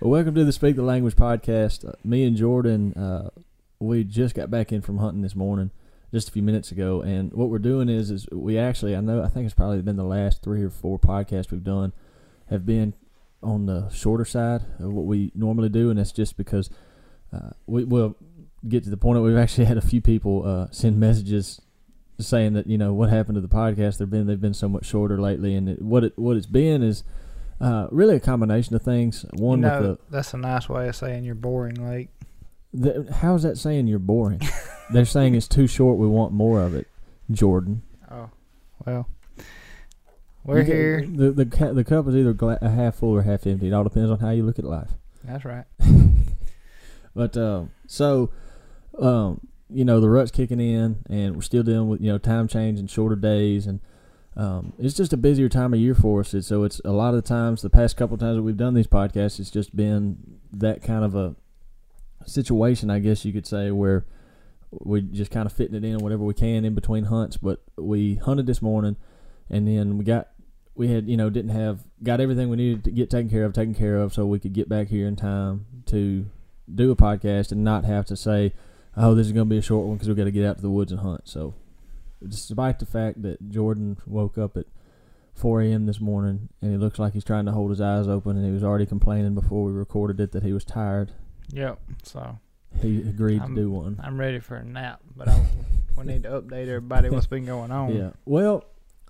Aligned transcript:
Well, 0.00 0.12
welcome 0.12 0.36
to 0.36 0.44
the 0.44 0.52
Speak 0.52 0.76
the 0.76 0.82
Language 0.82 1.16
podcast. 1.16 1.84
Uh, 1.84 1.94
me 2.04 2.22
and 2.22 2.36
Jordan, 2.36 2.94
uh, 2.94 3.30
we 3.80 4.04
just 4.04 4.32
got 4.32 4.48
back 4.48 4.70
in 4.70 4.80
from 4.80 4.98
hunting 4.98 5.22
this 5.22 5.34
morning, 5.34 5.72
just 6.14 6.28
a 6.28 6.30
few 6.30 6.42
minutes 6.42 6.70
ago, 6.70 7.02
and 7.02 7.32
what 7.32 7.48
we're 7.48 7.58
doing 7.58 7.88
is, 7.88 8.08
is 8.12 8.28
we 8.30 8.56
actually, 8.56 8.94
I 8.94 9.00
know, 9.00 9.24
I 9.24 9.28
think 9.28 9.46
it's 9.46 9.56
probably 9.56 9.82
been 9.82 9.96
the 9.96 10.04
last 10.04 10.40
three 10.40 10.62
or 10.62 10.70
four 10.70 11.00
podcasts 11.00 11.50
we've 11.50 11.64
done, 11.64 11.92
have 12.48 12.64
been 12.64 12.94
on 13.42 13.66
the 13.66 13.88
shorter 13.90 14.24
side 14.24 14.62
of 14.78 14.92
what 14.92 15.04
we 15.04 15.32
normally 15.34 15.68
do, 15.68 15.90
and 15.90 15.98
that's 15.98 16.12
just 16.12 16.36
because 16.36 16.70
uh, 17.32 17.50
we 17.66 17.82
will 17.82 18.14
get 18.68 18.84
to 18.84 18.90
the 18.90 18.96
point 18.96 19.16
that 19.16 19.22
we've 19.22 19.36
actually 19.36 19.64
had 19.64 19.78
a 19.78 19.80
few 19.80 20.00
people 20.00 20.46
uh, 20.46 20.68
send 20.70 21.00
messages 21.00 21.60
saying 22.20 22.52
that 22.52 22.68
you 22.68 22.78
know 22.78 22.92
what 22.94 23.10
happened 23.10 23.34
to 23.34 23.40
the 23.40 23.48
podcast. 23.48 23.98
They've 23.98 24.08
been 24.08 24.28
they've 24.28 24.40
been 24.40 24.54
so 24.54 24.68
much 24.68 24.86
shorter 24.86 25.20
lately, 25.20 25.56
and 25.56 25.68
it, 25.68 25.82
what 25.82 26.04
it 26.04 26.12
what 26.16 26.36
it's 26.36 26.46
been 26.46 26.84
is 26.84 27.02
uh, 27.60 27.88
really 27.90 28.16
a 28.16 28.20
combination 28.20 28.74
of 28.76 28.82
things. 28.82 29.24
One 29.34 29.60
you 29.60 29.66
know, 29.66 29.80
with 29.80 30.10
that's 30.10 30.34
a 30.34 30.38
nice 30.38 30.68
way 30.68 30.88
of 30.88 30.96
saying 30.96 31.24
you're 31.24 31.34
boring. 31.34 31.74
Like, 31.74 32.08
the, 32.72 33.02
the 33.02 33.12
how's 33.14 33.42
that 33.42 33.58
saying 33.58 33.86
you're 33.86 33.98
boring? 33.98 34.40
They're 34.92 35.04
saying 35.04 35.34
it's 35.34 35.48
too 35.48 35.66
short. 35.66 35.98
We 35.98 36.06
want 36.06 36.32
more 36.32 36.62
of 36.62 36.74
it, 36.74 36.86
Jordan. 37.30 37.82
oh, 38.10 38.30
well, 38.86 39.08
we're 40.44 40.62
get- 40.62 40.74
here. 40.74 41.06
The 41.06 41.32
the 41.32 41.72
the 41.74 41.84
cup 41.84 42.08
is 42.08 42.16
either 42.16 42.32
gla- 42.32 42.58
a 42.62 42.70
half 42.70 42.96
full 42.96 43.10
or 43.14 43.22
half 43.22 43.46
empty. 43.46 43.68
It 43.68 43.72
all 43.72 43.84
depends 43.84 44.10
on 44.10 44.18
how 44.20 44.30
you 44.30 44.44
look 44.44 44.58
at 44.58 44.64
life. 44.64 44.90
That's 45.24 45.44
right. 45.44 45.64
But 47.14 47.36
um, 47.36 47.72
so, 47.88 48.30
um, 48.96 49.40
you 49.68 49.84
know, 49.84 50.00
the 50.00 50.08
rut's 50.08 50.30
kicking 50.30 50.60
in, 50.60 51.04
and 51.10 51.34
we're 51.34 51.42
still 51.42 51.64
dealing 51.64 51.88
with 51.88 52.00
you 52.00 52.12
know 52.12 52.18
time 52.18 52.46
change 52.46 52.78
and 52.78 52.88
shorter 52.88 53.16
days, 53.16 53.66
and 53.66 53.80
um, 54.38 54.72
it's 54.78 54.94
just 54.94 55.12
a 55.12 55.16
busier 55.16 55.48
time 55.48 55.74
of 55.74 55.80
year 55.80 55.96
for 55.96 56.20
us. 56.20 56.32
And 56.32 56.44
so 56.44 56.62
it's 56.62 56.80
a 56.84 56.92
lot 56.92 57.08
of 57.12 57.16
the 57.16 57.28
times, 57.28 57.60
the 57.60 57.68
past 57.68 57.96
couple 57.96 58.14
of 58.14 58.20
times 58.20 58.36
that 58.36 58.42
we've 58.42 58.56
done 58.56 58.74
these 58.74 58.86
podcasts, 58.86 59.40
it's 59.40 59.50
just 59.50 59.74
been 59.74 60.38
that 60.52 60.80
kind 60.80 61.04
of 61.04 61.16
a 61.16 61.34
situation, 62.24 62.88
I 62.88 63.00
guess 63.00 63.24
you 63.24 63.32
could 63.32 63.46
say, 63.48 63.72
where 63.72 64.06
we 64.70 65.02
just 65.02 65.32
kind 65.32 65.44
of 65.44 65.52
fitting 65.52 65.74
it 65.74 65.84
in 65.84 65.98
whatever 65.98 66.22
we 66.22 66.34
can 66.34 66.64
in 66.64 66.76
between 66.76 67.04
hunts. 67.04 67.36
But 67.36 67.62
we 67.76 68.14
hunted 68.14 68.46
this 68.46 68.62
morning, 68.62 68.96
and 69.50 69.66
then 69.66 69.98
we 69.98 70.04
got 70.04 70.28
we 70.76 70.86
had 70.88 71.08
you 71.08 71.16
know 71.16 71.28
didn't 71.28 71.50
have 71.50 71.80
got 72.04 72.20
everything 72.20 72.48
we 72.48 72.56
needed 72.56 72.84
to 72.84 72.92
get 72.92 73.10
taken 73.10 73.28
care 73.28 73.44
of 73.44 73.52
taken 73.52 73.74
care 73.74 73.96
of 73.96 74.14
so 74.14 74.24
we 74.24 74.38
could 74.38 74.52
get 74.52 74.68
back 74.68 74.86
here 74.86 75.08
in 75.08 75.16
time 75.16 75.66
to 75.86 76.26
do 76.72 76.92
a 76.92 76.96
podcast 76.96 77.50
and 77.50 77.64
not 77.64 77.84
have 77.84 78.06
to 78.06 78.14
say 78.14 78.52
oh 78.96 79.14
this 79.14 79.26
is 79.26 79.32
going 79.32 79.46
to 79.46 79.50
be 79.50 79.58
a 79.58 79.62
short 79.62 79.86
one 79.86 79.96
because 79.96 80.08
we 80.08 80.14
got 80.14 80.24
to 80.24 80.30
get 80.30 80.46
out 80.46 80.54
to 80.54 80.62
the 80.62 80.70
woods 80.70 80.92
and 80.92 81.00
hunt 81.00 81.22
so 81.24 81.54
despite 82.26 82.78
the 82.78 82.86
fact 82.86 83.22
that 83.22 83.48
jordan 83.50 83.96
woke 84.06 84.36
up 84.38 84.56
at 84.56 84.66
4 85.34 85.62
a.m 85.62 85.86
this 85.86 86.00
morning 86.00 86.48
and 86.60 86.72
he 86.72 86.76
looks 86.78 86.98
like 86.98 87.12
he's 87.12 87.24
trying 87.24 87.46
to 87.46 87.52
hold 87.52 87.70
his 87.70 87.80
eyes 87.80 88.08
open 88.08 88.36
and 88.36 88.44
he 88.44 88.50
was 88.52 88.64
already 88.64 88.86
complaining 88.86 89.34
before 89.34 89.64
we 89.64 89.72
recorded 89.72 90.18
it 90.20 90.32
that 90.32 90.42
he 90.42 90.52
was 90.52 90.64
tired 90.64 91.12
Yep. 91.52 91.80
So 92.02 92.38
he 92.82 92.98
agreed 93.00 93.40
I'm- 93.40 93.54
to 93.54 93.60
do 93.62 93.70
one 93.70 93.98
I'm 94.02 94.18
ready 94.20 94.38
for 94.38 94.56
a 94.56 94.64
nap, 94.64 95.00
but 95.16 95.28
I, 95.28 95.46
we 95.96 96.04
need 96.04 96.24
to 96.24 96.30
update 96.42 96.68
everybody 96.68 97.08
what's 97.08 97.26
been 97.26 97.46
going 97.46 97.70
on. 97.70 97.94
Yeah. 97.94 98.10
Well, 98.26 98.64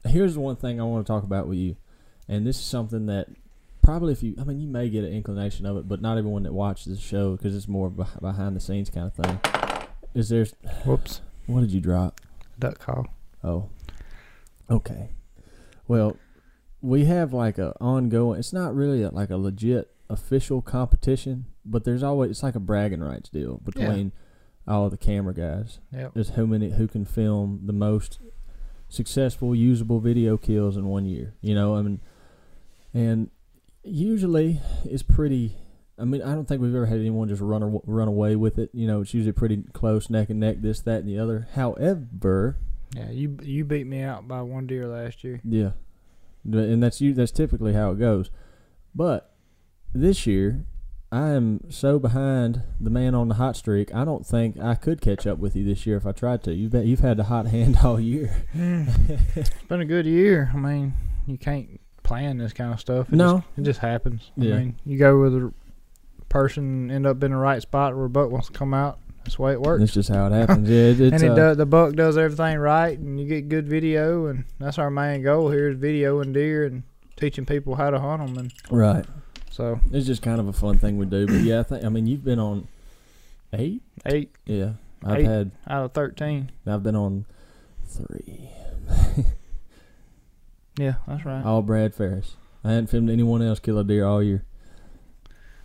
here's 0.06 0.34
the 0.34 0.40
one 0.40 0.54
thing 0.56 0.80
I 0.80 0.84
want 0.84 1.04
to 1.04 1.12
talk 1.12 1.24
about 1.24 1.48
with 1.48 1.58
you, 1.58 1.74
and 2.28 2.46
this 2.46 2.56
is 2.56 2.62
something 2.64 3.06
that 3.06 3.26
probably 3.82 4.12
if 4.12 4.22
you, 4.22 4.36
I 4.40 4.44
mean, 4.44 4.60
you 4.60 4.68
may 4.68 4.88
get 4.88 5.02
an 5.02 5.12
inclination 5.12 5.66
of 5.66 5.76
it, 5.78 5.88
but 5.88 6.00
not 6.00 6.16
everyone 6.16 6.44
that 6.44 6.52
watches 6.54 6.94
the 6.94 6.96
show 7.00 7.32
because 7.32 7.56
it's 7.56 7.66
more 7.66 7.90
beh- 7.90 8.20
behind 8.20 8.54
the 8.54 8.60
scenes 8.60 8.88
kind 8.88 9.06
of 9.08 9.14
thing. 9.14 9.40
Is 10.14 10.28
there? 10.28 10.46
Whoops. 10.84 11.20
What 11.46 11.62
did 11.62 11.72
you 11.72 11.80
drop? 11.80 12.20
Duck 12.58 12.78
call. 12.78 13.06
Oh. 13.44 13.70
Okay. 14.70 15.10
Well, 15.86 16.16
we 16.80 17.04
have 17.06 17.32
like 17.32 17.58
a 17.58 17.74
ongoing. 17.80 18.38
It's 18.38 18.52
not 18.52 18.74
really 18.74 19.02
a, 19.02 19.10
like 19.10 19.30
a 19.30 19.36
legit 19.36 19.90
official 20.10 20.62
competition, 20.62 21.46
but 21.64 21.84
there's 21.84 22.02
always 22.02 22.30
it's 22.30 22.42
like 22.42 22.54
a 22.54 22.60
bragging 22.60 23.00
rights 23.02 23.28
deal 23.28 23.60
between 23.64 24.12
all 24.66 24.84
of 24.84 24.90
the 24.90 24.98
camera 24.98 25.34
guys. 25.34 25.80
Yep. 25.92 26.14
Just 26.14 26.30
who 26.32 26.46
many 26.46 26.70
who 26.70 26.86
can 26.86 27.04
film 27.04 27.60
the 27.64 27.72
most 27.72 28.18
successful 28.88 29.54
usable 29.54 30.00
video 30.00 30.36
kills 30.36 30.76
in 30.76 30.86
one 30.86 31.04
year. 31.04 31.34
You 31.40 31.54
know, 31.54 31.76
I 31.76 31.82
mean, 31.82 32.00
and 32.92 33.30
usually 33.82 34.60
it's 34.84 35.02
pretty. 35.02 35.56
I 36.00 36.04
mean, 36.04 36.22
I 36.22 36.34
don't 36.34 36.46
think 36.46 36.60
we've 36.62 36.74
ever 36.74 36.86
had 36.86 36.98
anyone 37.00 37.28
just 37.28 37.42
run 37.42 37.62
aw- 37.62 37.80
run 37.84 38.08
away 38.08 38.36
with 38.36 38.58
it. 38.58 38.70
You 38.72 38.86
know, 38.86 39.00
it's 39.00 39.12
usually 39.14 39.32
pretty 39.32 39.64
close, 39.72 40.08
neck 40.10 40.30
and 40.30 40.40
neck, 40.40 40.56
this, 40.60 40.80
that, 40.82 41.00
and 41.00 41.08
the 41.08 41.18
other. 41.18 41.48
However, 41.54 42.56
Yeah. 42.94 43.10
You 43.10 43.36
you 43.42 43.64
beat 43.64 43.86
me 43.86 44.02
out 44.02 44.26
by 44.28 44.42
one 44.42 44.66
deer 44.66 44.86
last 44.86 45.22
year. 45.24 45.40
yeah, 45.44 45.70
and 46.44 46.82
that's 46.82 47.00
you. 47.00 47.12
That's 47.14 47.30
typically 47.32 47.72
how 47.74 47.90
it 47.90 47.98
goes. 47.98 48.30
But 48.94 49.34
this 49.92 50.26
year, 50.26 50.64
I 51.12 51.30
am 51.30 51.70
so 51.70 51.98
behind 51.98 52.62
the 52.80 52.90
man 52.90 53.14
on 53.14 53.28
the 53.28 53.34
hot 53.34 53.56
streak. 53.56 53.94
I 53.94 54.04
don't 54.04 54.24
think 54.26 54.58
I 54.60 54.74
could 54.74 55.00
catch 55.00 55.26
up 55.26 55.38
with 55.38 55.56
you 55.56 55.64
this 55.64 55.86
year 55.86 55.96
if 55.96 56.06
I 56.06 56.12
tried 56.12 56.42
to. 56.44 56.54
You've 56.54 56.72
been, 56.72 56.86
you've 56.86 57.00
had 57.00 57.16
the 57.16 57.24
hot 57.24 57.46
hand 57.56 57.78
all 57.82 57.98
year. 58.00 58.44
Hmm. 58.52 58.84
it's 59.34 59.50
been 59.68 59.80
a 59.80 59.84
good 59.86 60.06
year. 60.06 60.50
I 60.54 60.56
mean, 60.58 60.94
you 61.26 61.38
can't 61.38 61.80
plan 62.02 62.38
this 62.38 62.52
kind 62.52 62.72
of 62.72 62.80
stuff. 62.80 63.08
It 63.12 63.16
No. 63.16 63.38
Just, 63.38 63.58
it 63.58 63.62
just 63.64 63.80
happens. 63.80 64.30
Yeah. 64.36 64.54
I 64.54 64.58
mean, 64.58 64.76
you 64.86 64.98
go 64.98 65.20
with 65.20 65.34
a 65.34 65.52
person, 66.28 66.90
end 66.90 67.06
up 67.06 67.22
in 67.22 67.30
the 67.30 67.36
right 67.36 67.60
spot 67.62 67.96
where 67.96 68.06
a 68.06 68.10
buck 68.10 68.30
wants 68.30 68.48
to 68.48 68.52
come 68.52 68.74
out. 68.74 68.98
That's 69.24 69.36
the 69.36 69.42
way 69.42 69.52
it 69.52 69.60
works. 69.60 69.80
That's 69.80 69.92
just 69.92 70.08
how 70.08 70.26
it 70.26 70.32
happens. 70.32 70.68
Yeah, 70.68 70.76
it, 70.76 71.00
it's 71.00 71.12
and 71.14 71.22
it 71.22 71.30
uh, 71.32 71.34
does, 71.34 71.56
the 71.56 71.66
buck 71.66 71.94
does 71.94 72.16
everything 72.16 72.58
right, 72.58 72.98
and 72.98 73.20
you 73.20 73.26
get 73.26 73.48
good 73.48 73.68
video, 73.68 74.26
and 74.26 74.44
that's 74.58 74.78
our 74.78 74.90
main 74.90 75.22
goal 75.22 75.50
here 75.50 75.68
is 75.68 75.76
video 75.76 76.20
and 76.20 76.32
deer 76.32 76.64
and 76.64 76.82
teaching 77.16 77.44
people 77.44 77.74
how 77.74 77.90
to 77.90 77.98
hunt 77.98 78.26
them. 78.26 78.38
And 78.38 78.52
right. 78.70 79.04
so 79.50 79.80
It's 79.92 80.06
just 80.06 80.22
kind 80.22 80.40
of 80.40 80.48
a 80.48 80.52
fun 80.52 80.78
thing 80.78 80.96
we 80.98 81.06
do. 81.06 81.26
But 81.26 81.40
yeah, 81.40 81.60
I 81.60 81.62
think 81.64 81.84
I 81.84 81.88
mean 81.88 82.06
you've 82.06 82.24
been 82.24 82.38
on 82.38 82.68
eight. 83.52 83.82
eight 84.06 84.30
Yeah, 84.46 84.72
I've 85.04 85.18
Eight. 85.18 85.24
had 85.26 85.50
out 85.68 85.84
of 85.84 85.92
thirteen. 85.92 86.50
I've 86.66 86.82
been 86.82 86.96
on 86.96 87.26
three. 87.86 88.50
Yeah, 90.78 90.94
that's 91.06 91.24
right. 91.24 91.44
All 91.44 91.62
Brad 91.62 91.92
Ferris. 91.94 92.36
I 92.64 92.68
hadn't 92.70 92.86
filmed 92.88 93.10
anyone 93.10 93.42
else 93.42 93.58
kill 93.58 93.78
a 93.78 93.84
deer 93.84 94.06
all 94.06 94.22
year. 94.22 94.44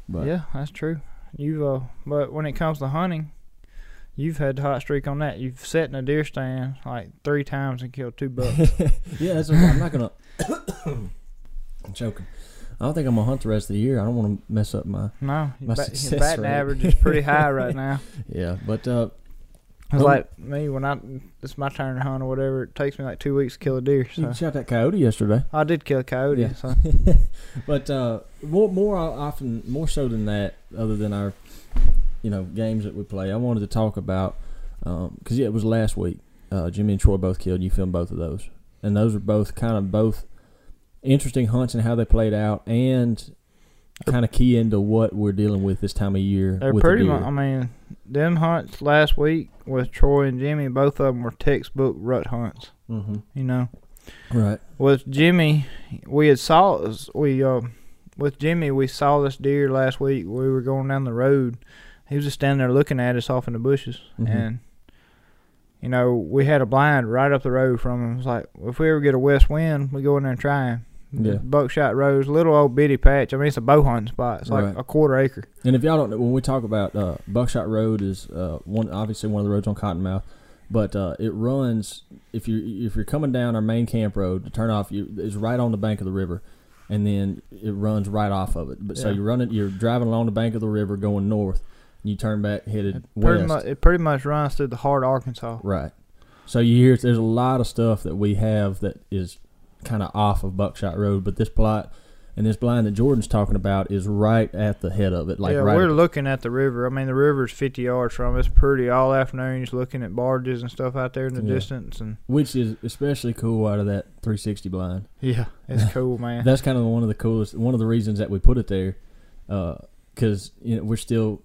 But 0.10 0.28
yeah, 0.28 0.42
that's 0.54 0.72
true. 0.72 1.02
You've 1.36 1.64
uh, 1.64 1.80
but 2.06 2.32
when 2.32 2.46
it 2.46 2.54
comes 2.54 2.80
to 2.80 2.88
hunting, 2.90 3.32
you've 4.16 4.38
had 4.38 4.58
the 4.58 4.62
hot 4.62 4.82
streak 4.82 5.08
on 5.08 5.20
that. 5.20 5.40
You've 5.40 5.66
sat 5.66 5.90
in 5.90 5.96
a 5.96 6.02
deer 6.02 6.24
stand 6.24 6.76
like 6.86 7.10
three 7.24 7.44
times 7.44 7.82
and 7.82 7.92
killed 7.92 8.18
two 8.18 8.30
bucks. 8.30 8.58
yeah, 9.20 9.34
that's 9.34 9.50
okay. 9.50 9.66
I'm 9.66 9.80
not 9.80 9.92
gonna. 9.92 10.12
I'm 11.86 11.94
choking. 11.94 12.28
I 12.80 12.86
don't 12.86 12.94
think 12.96 13.08
I'm 13.08 13.16
gonna 13.16 13.26
hunt 13.26 13.42
the 13.42 13.50
rest 13.50 13.70
of 13.70 13.76
the 13.76 13.80
year. 13.80 14.00
I 14.00 14.04
don't 14.04 14.16
want 14.16 14.46
to 14.48 14.54
mess 14.54 14.76
up 14.76 14.86
my. 14.86 15.10
no, 15.22 15.54
My 15.60 15.76
bat, 15.76 15.90
batting 16.20 16.44
rate. 16.44 16.50
average 16.50 16.84
is 16.84 16.96
pretty 16.96 17.22
high 17.22 17.50
right 17.52 17.76
now. 17.88 18.00
Yeah, 18.30 18.58
but 18.66 18.88
uh, 18.88 19.10
It's 19.94 20.02
Oh. 20.02 20.06
like 20.06 20.40
me 20.40 20.70
when 20.70 20.84
I 20.84 20.98
it's 21.42 21.58
my 21.58 21.70
turn 21.70 21.96
to 21.98 22.02
hunt 22.02 22.24
or 22.24 22.28
whatever. 22.28 22.64
It 22.64 22.74
takes 22.76 22.98
me 22.98 23.06
like 23.06 23.20
two 23.20 23.36
weeks 23.36 23.54
to 23.54 23.60
kill 23.60 23.78
a 23.78 23.82
deer. 23.82 24.08
you 24.16 24.34
shot 24.34 24.54
that 24.54 24.68
coyote 24.68 24.98
yesterday. 24.98 25.46
I 25.54 25.64
did 25.64 25.86
kill 25.86 26.00
a 26.00 26.04
coyote. 26.04 26.42
Yeah. 26.42 26.54
So 26.54 26.74
but 27.68 27.90
uh, 27.90 28.22
more, 28.42 28.70
more 28.70 28.98
often, 28.98 29.62
more 29.68 29.88
so 29.88 30.08
than 30.08 30.26
that, 30.26 30.56
other 30.78 30.96
than 30.96 31.14
our, 31.14 31.34
you 32.24 32.30
know, 32.32 32.44
games 32.44 32.84
that 32.86 32.96
we 32.96 33.04
play, 33.04 33.32
I 33.32 33.36
wanted 33.36 33.60
to 33.62 33.68
talk 33.68 33.96
about 33.98 34.36
because 34.80 35.38
yeah, 35.38 35.46
it 35.46 35.54
was 35.54 35.64
last 35.64 35.96
week. 35.96 36.20
Uh, 36.52 36.70
Jimmy 36.70 36.94
and 36.94 37.00
Troy 37.00 37.18
both 37.18 37.40
killed. 37.40 37.62
You 37.62 37.70
filmed 37.70 37.94
both 37.94 38.12
of 38.12 38.18
those, 38.18 38.50
and 38.82 38.96
those 38.98 39.16
are 39.16 39.20
both 39.20 39.56
kind 39.56 39.78
of 39.78 39.92
both 39.92 40.26
interesting 41.02 41.48
hunts 41.48 41.74
and 41.74 41.84
how 41.84 41.96
they 41.96 42.06
played 42.06 42.34
out, 42.34 42.64
and 42.68 43.34
kind 44.06 44.26
of 44.26 44.32
key 44.32 44.58
into 44.58 44.80
what 44.80 45.14
we're 45.14 45.32
dealing 45.32 45.64
with 45.64 45.80
this 45.82 45.94
time 45.94 46.16
of 46.16 46.22
year. 46.22 46.58
They're 46.60 46.74
with 46.74 46.82
the 46.84 46.88
pretty 46.88 47.04
deer. 47.04 47.14
much. 47.14 47.24
I 47.24 47.30
mean, 47.30 47.70
them 48.06 48.38
hunts 48.38 48.82
last 48.82 49.18
week 49.18 49.50
with 49.66 49.92
Troy 49.92 50.24
and 50.28 50.40
Jimmy, 50.40 50.68
both 50.68 51.00
of 51.00 51.14
them 51.16 51.24
were 51.24 51.32
textbook 51.32 51.96
rut 52.00 52.28
hunts. 52.28 52.72
Mm-hmm. 52.90 53.16
You 53.34 53.44
know, 53.44 53.70
Right. 54.34 54.60
with 54.78 55.10
Jimmy, 55.10 55.68
we 56.08 56.28
had 56.28 56.40
saw 56.40 56.92
we 57.16 57.44
uh 57.44 57.62
with 58.18 58.38
Jimmy 58.40 58.72
we 58.72 58.88
saw 58.88 59.22
this 59.22 59.38
deer 59.38 59.72
last 59.72 60.00
week. 60.00 60.26
We 60.28 60.50
were 60.50 60.62
going 60.62 60.88
down 60.90 61.04
the 61.06 61.14
road. 61.14 61.58
He 62.10 62.16
was 62.16 62.26
just 62.26 62.36
standing 62.36 62.58
there 62.60 62.72
looking 62.74 63.00
at 63.00 63.16
us 63.16 63.30
off 63.30 63.48
in 63.48 63.54
the 63.54 63.60
bushes, 63.60 64.02
Mhm. 64.20 64.30
and 64.30 64.60
you 65.82 65.90
know 65.90 66.14
we 66.16 66.46
had 66.46 66.62
a 66.62 66.66
blind 66.66 67.12
right 67.12 67.32
up 67.32 67.44
the 67.44 67.52
road 67.52 67.80
from 67.80 68.04
him. 68.04 68.14
It 68.14 68.18
was 68.18 68.26
like 68.26 68.46
if 68.66 68.80
we 68.80 68.90
ever 68.90 69.00
get 69.00 69.16
a 69.16 69.20
west 69.20 69.50
wind, 69.50 69.92
we 69.94 70.02
go 70.02 70.18
in 70.18 70.24
there 70.24 70.32
and 70.34 70.40
try 70.42 70.68
him. 70.68 70.86
Yeah. 71.16 71.36
Buckshot 71.36 71.96
Road, 71.96 72.26
little 72.26 72.56
old 72.56 72.76
bitty 72.76 72.98
patch. 72.98 73.34
I 73.34 73.38
mean, 73.38 73.48
it's 73.48 73.58
a 73.58 73.62
bow 73.62 73.84
hunting 73.84 74.12
spot. 74.12 74.42
It's 74.42 74.50
like 74.50 74.66
Right. 74.66 74.76
a 74.78 74.84
quarter 74.84 75.18
acre. 75.18 75.44
And 75.64 75.76
if 75.76 75.84
y'all 75.84 75.98
don't 75.98 76.10
know, 76.10 76.18
when 76.18 76.32
we 76.32 76.42
talk 76.42 76.64
about 76.64 76.96
uh, 76.96 77.16
Buckshot 77.28 77.68
Road 77.70 78.02
is 78.02 78.28
uh, 78.32 78.60
one 78.66 78.90
obviously 78.90 79.30
one 79.30 79.42
of 79.42 79.46
the 79.46 79.52
roads 79.52 79.68
on 79.68 79.76
Cottonmouth, 79.76 80.24
but 80.72 80.96
uh, 80.96 81.16
it 81.20 81.30
runs 81.34 82.02
if 82.32 82.48
you 82.48 82.86
if 82.88 82.96
you're 82.96 83.06
coming 83.06 83.32
down 83.32 83.56
our 83.56 83.62
main 83.62 83.86
camp 83.86 84.16
road 84.16 84.44
to 84.46 84.50
turn 84.50 84.70
off, 84.72 84.92
you 84.92 85.08
is 85.18 85.36
right 85.38 85.60
on 85.60 85.72
the 85.72 85.78
bank 85.78 86.02
of 86.02 86.06
the 86.06 86.12
river, 86.12 86.42
and 86.90 87.06
then 87.06 87.42
it 87.52 87.72
runs 87.72 88.10
right 88.10 88.32
off 88.32 88.56
of 88.56 88.72
it. 88.72 88.80
But 88.82 88.98
so 88.98 89.12
you're 89.12 89.24
running, 89.24 89.52
you're 89.52 89.70
driving 89.70 90.08
along 90.08 90.26
the 90.26 90.32
bank 90.32 90.56
of 90.56 90.62
the 90.62 90.68
river 90.68 90.98
going 90.98 91.30
north, 91.30 91.62
and 92.02 92.10
you 92.10 92.16
turn 92.16 92.42
back 92.42 92.66
headed 92.66 93.06
Pretty 93.20 93.44
west. 93.44 93.48
much, 93.48 93.66
it 93.66 93.82
pretty 93.82 94.04
much 94.04 94.26
runs 94.26 94.56
through 94.56 94.68
the 94.68 94.78
heart 94.78 95.04
of 95.04 95.10
Arkansas. 95.10 95.60
Right. 95.62 95.92
So 96.48 96.60
you 96.60 96.76
hear 96.78 96.98
there's 96.98 97.18
a 97.18 97.22
lot 97.22 97.62
of 97.62 97.68
stuff 97.68 98.02
that 98.04 98.16
we 98.16 98.36
have 98.36 98.80
that 98.80 99.00
is 99.12 99.38
kind 99.84 100.02
of 100.04 100.12
off 100.14 100.44
of 100.44 100.58
Buckshot 100.58 100.98
Road, 100.98 101.24
but 101.24 101.36
this 101.36 101.50
plot, 101.50 101.94
and 102.36 102.48
this 102.48 102.58
blind 102.58 102.88
that 102.88 102.92
Jordan's 102.92 103.28
talking 103.28 103.56
about 103.56 103.92
is 103.92 104.08
right 104.08 104.54
at 104.56 104.82
the 104.82 104.90
head 104.90 105.14
of 105.14 105.30
it, 105.30 105.40
like 105.40 105.54
yeah, 105.54 105.60
right. 105.60 105.76
we're 105.76 105.92
looking 105.92 106.26
at 106.26 106.42
the 106.42 106.50
river. 106.50 106.88
I 106.88 106.90
mean, 106.90 107.06
the 107.06 107.14
river's 107.14 107.52
50 107.52 107.84
yards 107.84 108.16
from 108.16 108.36
us. 108.36 108.48
Pretty 108.48 108.90
all 108.90 109.14
afternoon. 109.14 109.62
Just 109.62 109.74
looking 109.74 110.02
at 110.02 110.16
barges 110.16 110.62
and 110.64 110.72
stuff 110.72 110.96
out 110.96 111.14
there 111.14 111.28
in 111.28 111.36
the 111.36 111.44
Yeah. 111.44 111.54
distance, 111.54 112.02
and 112.02 112.18
which 112.26 112.56
is 112.56 112.76
especially 112.82 113.34
cool 113.34 113.68
out 113.68 113.80
of 113.80 113.86
that 113.86 114.06
360 114.24 114.68
blind. 114.70 115.08
yeah, 115.22 115.46
it's 115.68 115.92
cool, 115.94 116.18
man. 116.20 116.44
That's 116.44 116.62
kind 116.64 116.78
of 116.78 116.86
one 116.86 117.04
of 117.04 117.08
the 117.10 117.14
coolest. 117.16 117.54
One 117.56 117.76
of 117.76 117.80
the 117.80 117.86
reasons 117.86 118.18
that 118.18 118.32
we 118.32 118.40
put 118.40 118.58
it 118.58 118.66
there, 118.68 118.96
because 119.48 120.52
you 120.62 120.78
know 120.78 120.84
we're 120.84 120.96
still, 120.98 121.42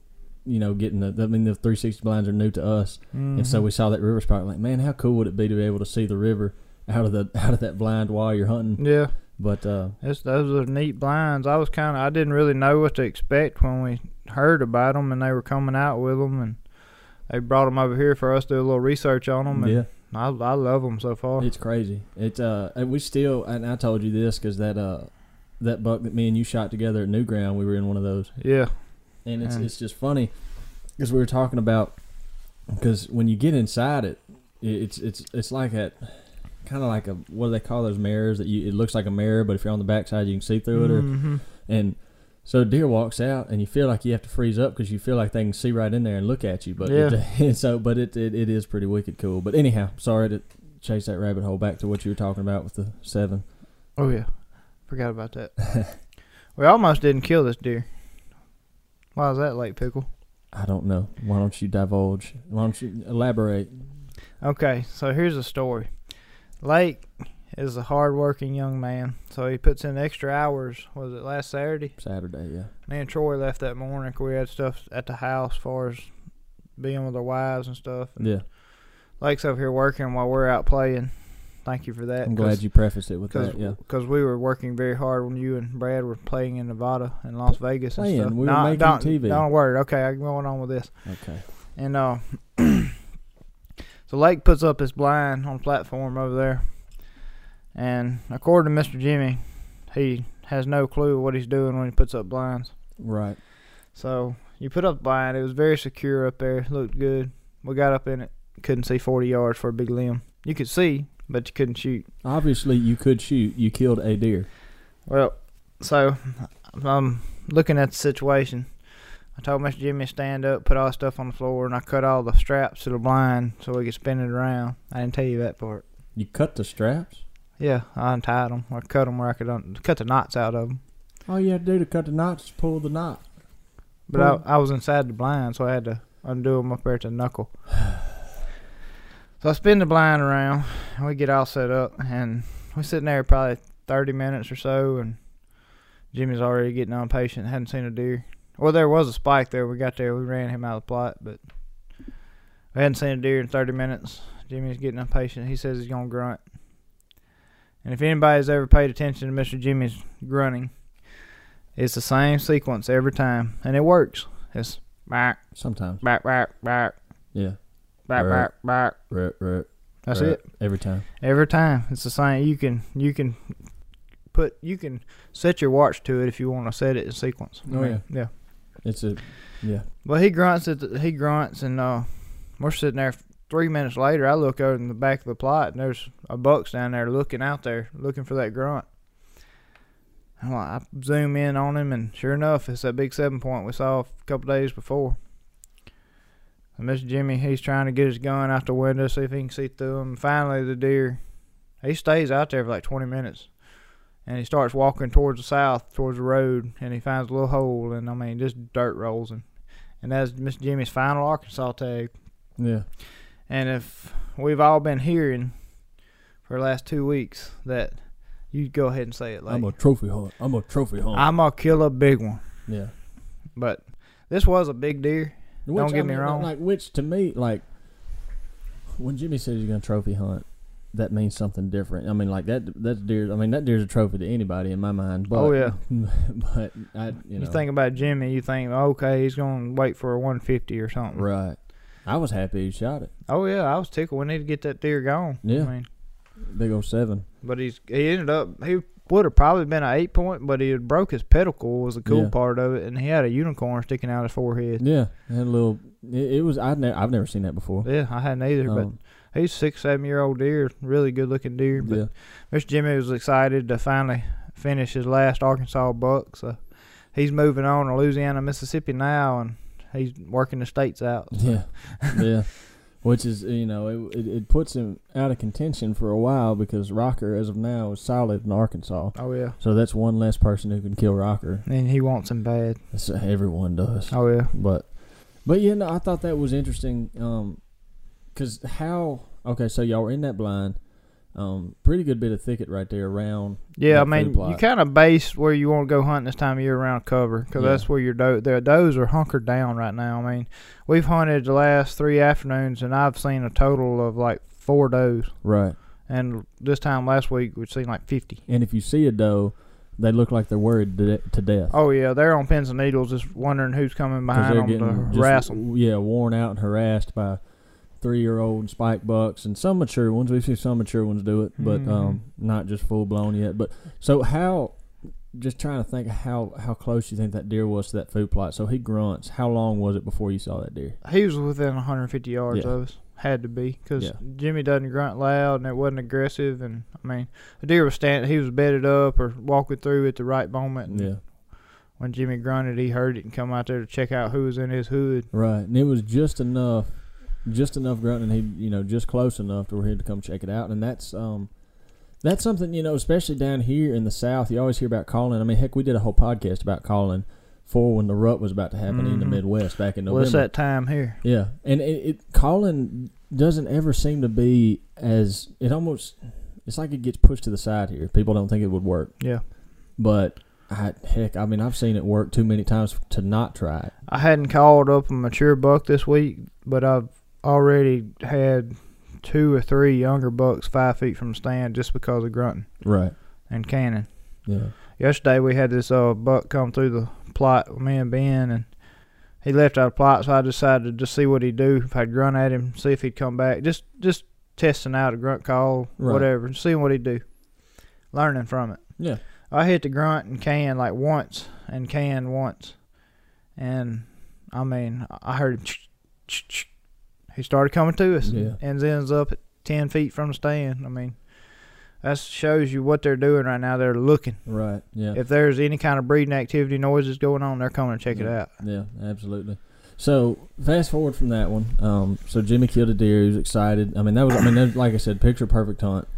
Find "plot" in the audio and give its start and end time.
150.87-151.19, 185.35-185.73, 328.31-328.55, 387.35-387.71, 389.97-390.25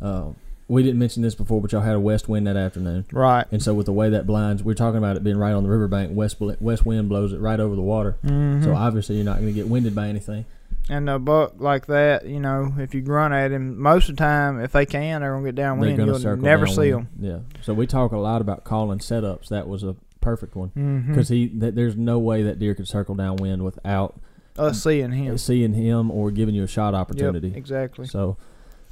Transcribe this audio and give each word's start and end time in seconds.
Uh, 0.00 0.30
we 0.66 0.82
didn't 0.82 0.98
mention 0.98 1.22
this 1.22 1.34
before, 1.34 1.60
but 1.60 1.72
y'all 1.72 1.80
had 1.82 1.94
a 1.96 2.00
west 2.00 2.26
wind 2.28 2.46
that 2.46 2.56
afternoon, 2.56 3.04
Right. 3.12 3.44
and 3.50 3.60
so 3.62 3.74
with 3.74 3.86
the 3.86 3.92
way 3.92 4.08
that 4.08 4.24
blinds, 4.26 4.62
we're 4.62 4.74
talking 4.74 4.98
about 4.98 5.16
it 5.16 5.24
being 5.24 5.36
right 5.36 5.52
on 5.52 5.62
the 5.64 5.68
riverbank. 5.68 6.14
West 6.16 6.36
west 6.40 6.86
wind 6.86 7.08
blows 7.10 7.32
it 7.34 7.40
right 7.40 7.58
over 7.60 7.74
the 7.76 7.82
water. 7.82 8.16
Mm-hmm. 8.24 8.62
So 8.64 8.74
obviously 8.74 9.16
you're 9.16 9.24
not 9.24 9.40
going 9.40 9.48
to 9.48 9.52
get 9.52 9.68
winded 9.68 9.94
by 9.94 10.06
anything. 10.08 10.44
And 10.88 11.08
a 11.10 11.18
buck 11.18 11.54
like 11.58 11.86
that, 11.86 12.26
you 12.26 12.40
know, 12.40 12.72
if 12.78 12.94
you 12.94 13.00
grunt 13.00 13.32
at 13.34 13.52
him, 13.52 13.80
most 13.80 14.08
of 14.08 14.16
the 14.16 14.20
time, 14.20 14.60
if 14.60 14.72
they 14.72 14.86
can, 14.86 15.20
they're 15.20 15.32
gonna 15.32 15.44
get 15.46 15.54
downwind. 15.54 15.96
to 15.98 16.04
You'll 16.06 16.36
never 16.36 16.66
see 16.66 16.90
them. 16.90 17.08
Yeah. 17.18 17.38
So 17.62 17.74
we 17.74 17.86
talk 17.86 18.12
a 18.12 18.16
lot 18.18 18.40
about 18.40 18.64
calling 18.64 18.98
setups. 18.98 19.48
That 19.48 19.68
was 19.68 19.82
a 19.82 19.94
perfect 20.20 20.54
one 20.56 21.04
because 21.08 21.28
he 21.28 21.48
th- 21.48 21.74
there's 21.74 21.96
no 21.96 22.18
way 22.18 22.42
that 22.42 22.58
deer 22.58 22.74
could 22.74 22.88
circle 22.88 23.14
downwind 23.14 23.62
without 23.64 24.18
us 24.58 24.82
seeing 24.82 25.12
him. 25.12 25.38
seeing 25.38 25.72
him 25.74 26.10
or 26.10 26.30
giving 26.30 26.54
you 26.54 26.64
a 26.64 26.68
shot 26.68 26.92
Yep, 26.92 27.00
opportunity. 27.00 27.52
exactly. 27.54 28.06
So, 28.06 28.36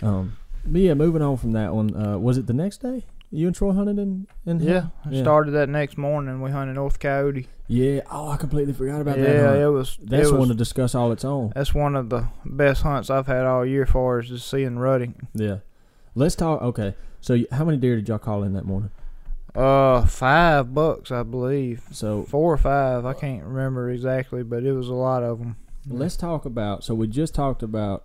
um, 0.02 0.36
but 0.64 0.80
yeah, 0.80 0.94
moving 0.94 1.20
on 1.22 1.36
from 1.36 1.52
that 1.52 1.74
one. 1.74 1.94
Uh, 1.94 2.18
was 2.18 2.38
it 2.38 2.46
the 2.46 2.52
next 2.54 2.78
day 2.78 3.04
you 3.30 3.46
and 3.46 3.54
Troy 3.56 3.72
hunted 3.72 3.98
in? 3.98 4.26
in 4.46 4.60
Yeah, 4.60 4.86
Yeah. 5.08 5.22
started 5.22 5.52
that 5.52 5.68
next 5.68 5.96
morning. 5.98 6.40
We 6.40 6.50
hunted 6.50 6.74
North 6.74 6.98
Coyote. 6.98 7.46
Yeah. 7.66 8.00
Oh, 8.10 8.28
I 8.30 8.36
completely 8.36 8.72
forgot 8.72 9.00
about 9.00 9.16
that. 9.16 9.28
yeah, 9.28 9.66
it 9.66 9.70
was. 9.70 9.98
That's 10.02 10.28
it 10.28 10.32
was, 10.32 10.38
one 10.38 10.48
to 10.48 10.54
discuss 10.54 10.94
all 10.94 11.12
its 11.12 11.24
own. 11.24 11.52
That's 11.54 11.74
one 11.74 11.94
of 11.96 12.08
the 12.08 12.28
best 12.44 12.82
hunts 12.82 13.10
I've 13.10 13.26
had 13.26 13.44
all 13.44 13.64
year. 13.66 13.84
For 13.86 14.20
is 14.20 14.28
just 14.28 14.48
seeing 14.50 14.78
rutting. 14.78 15.26
Yeah. 15.34 15.58
Let's 16.14 16.34
talk. 16.34 16.62
Okay. 16.62 16.94
So, 17.20 17.38
how 17.52 17.64
many 17.64 17.76
deer 17.78 17.96
did 17.96 18.08
y'all 18.08 18.18
call 18.18 18.42
in 18.42 18.54
that 18.54 18.64
morning? 18.64 18.90
Uh, 19.54 20.04
five 20.06 20.72
bucks, 20.72 21.10
I 21.10 21.22
believe. 21.24 21.82
So, 21.90 22.22
Four 22.24 22.54
or 22.54 22.58
five, 22.58 23.04
I 23.04 23.12
can't 23.12 23.44
remember 23.44 23.90
exactly, 23.90 24.42
but 24.42 24.62
it 24.62 24.72
was 24.72 24.88
a 24.88 24.94
lot 24.94 25.22
of 25.22 25.38
them. 25.38 25.56
Let's 25.90 26.16
talk 26.16 26.44
about. 26.44 26.84
So 26.84 26.94
we 26.94 27.06
just 27.06 27.34
talked 27.34 27.62
about 27.62 28.04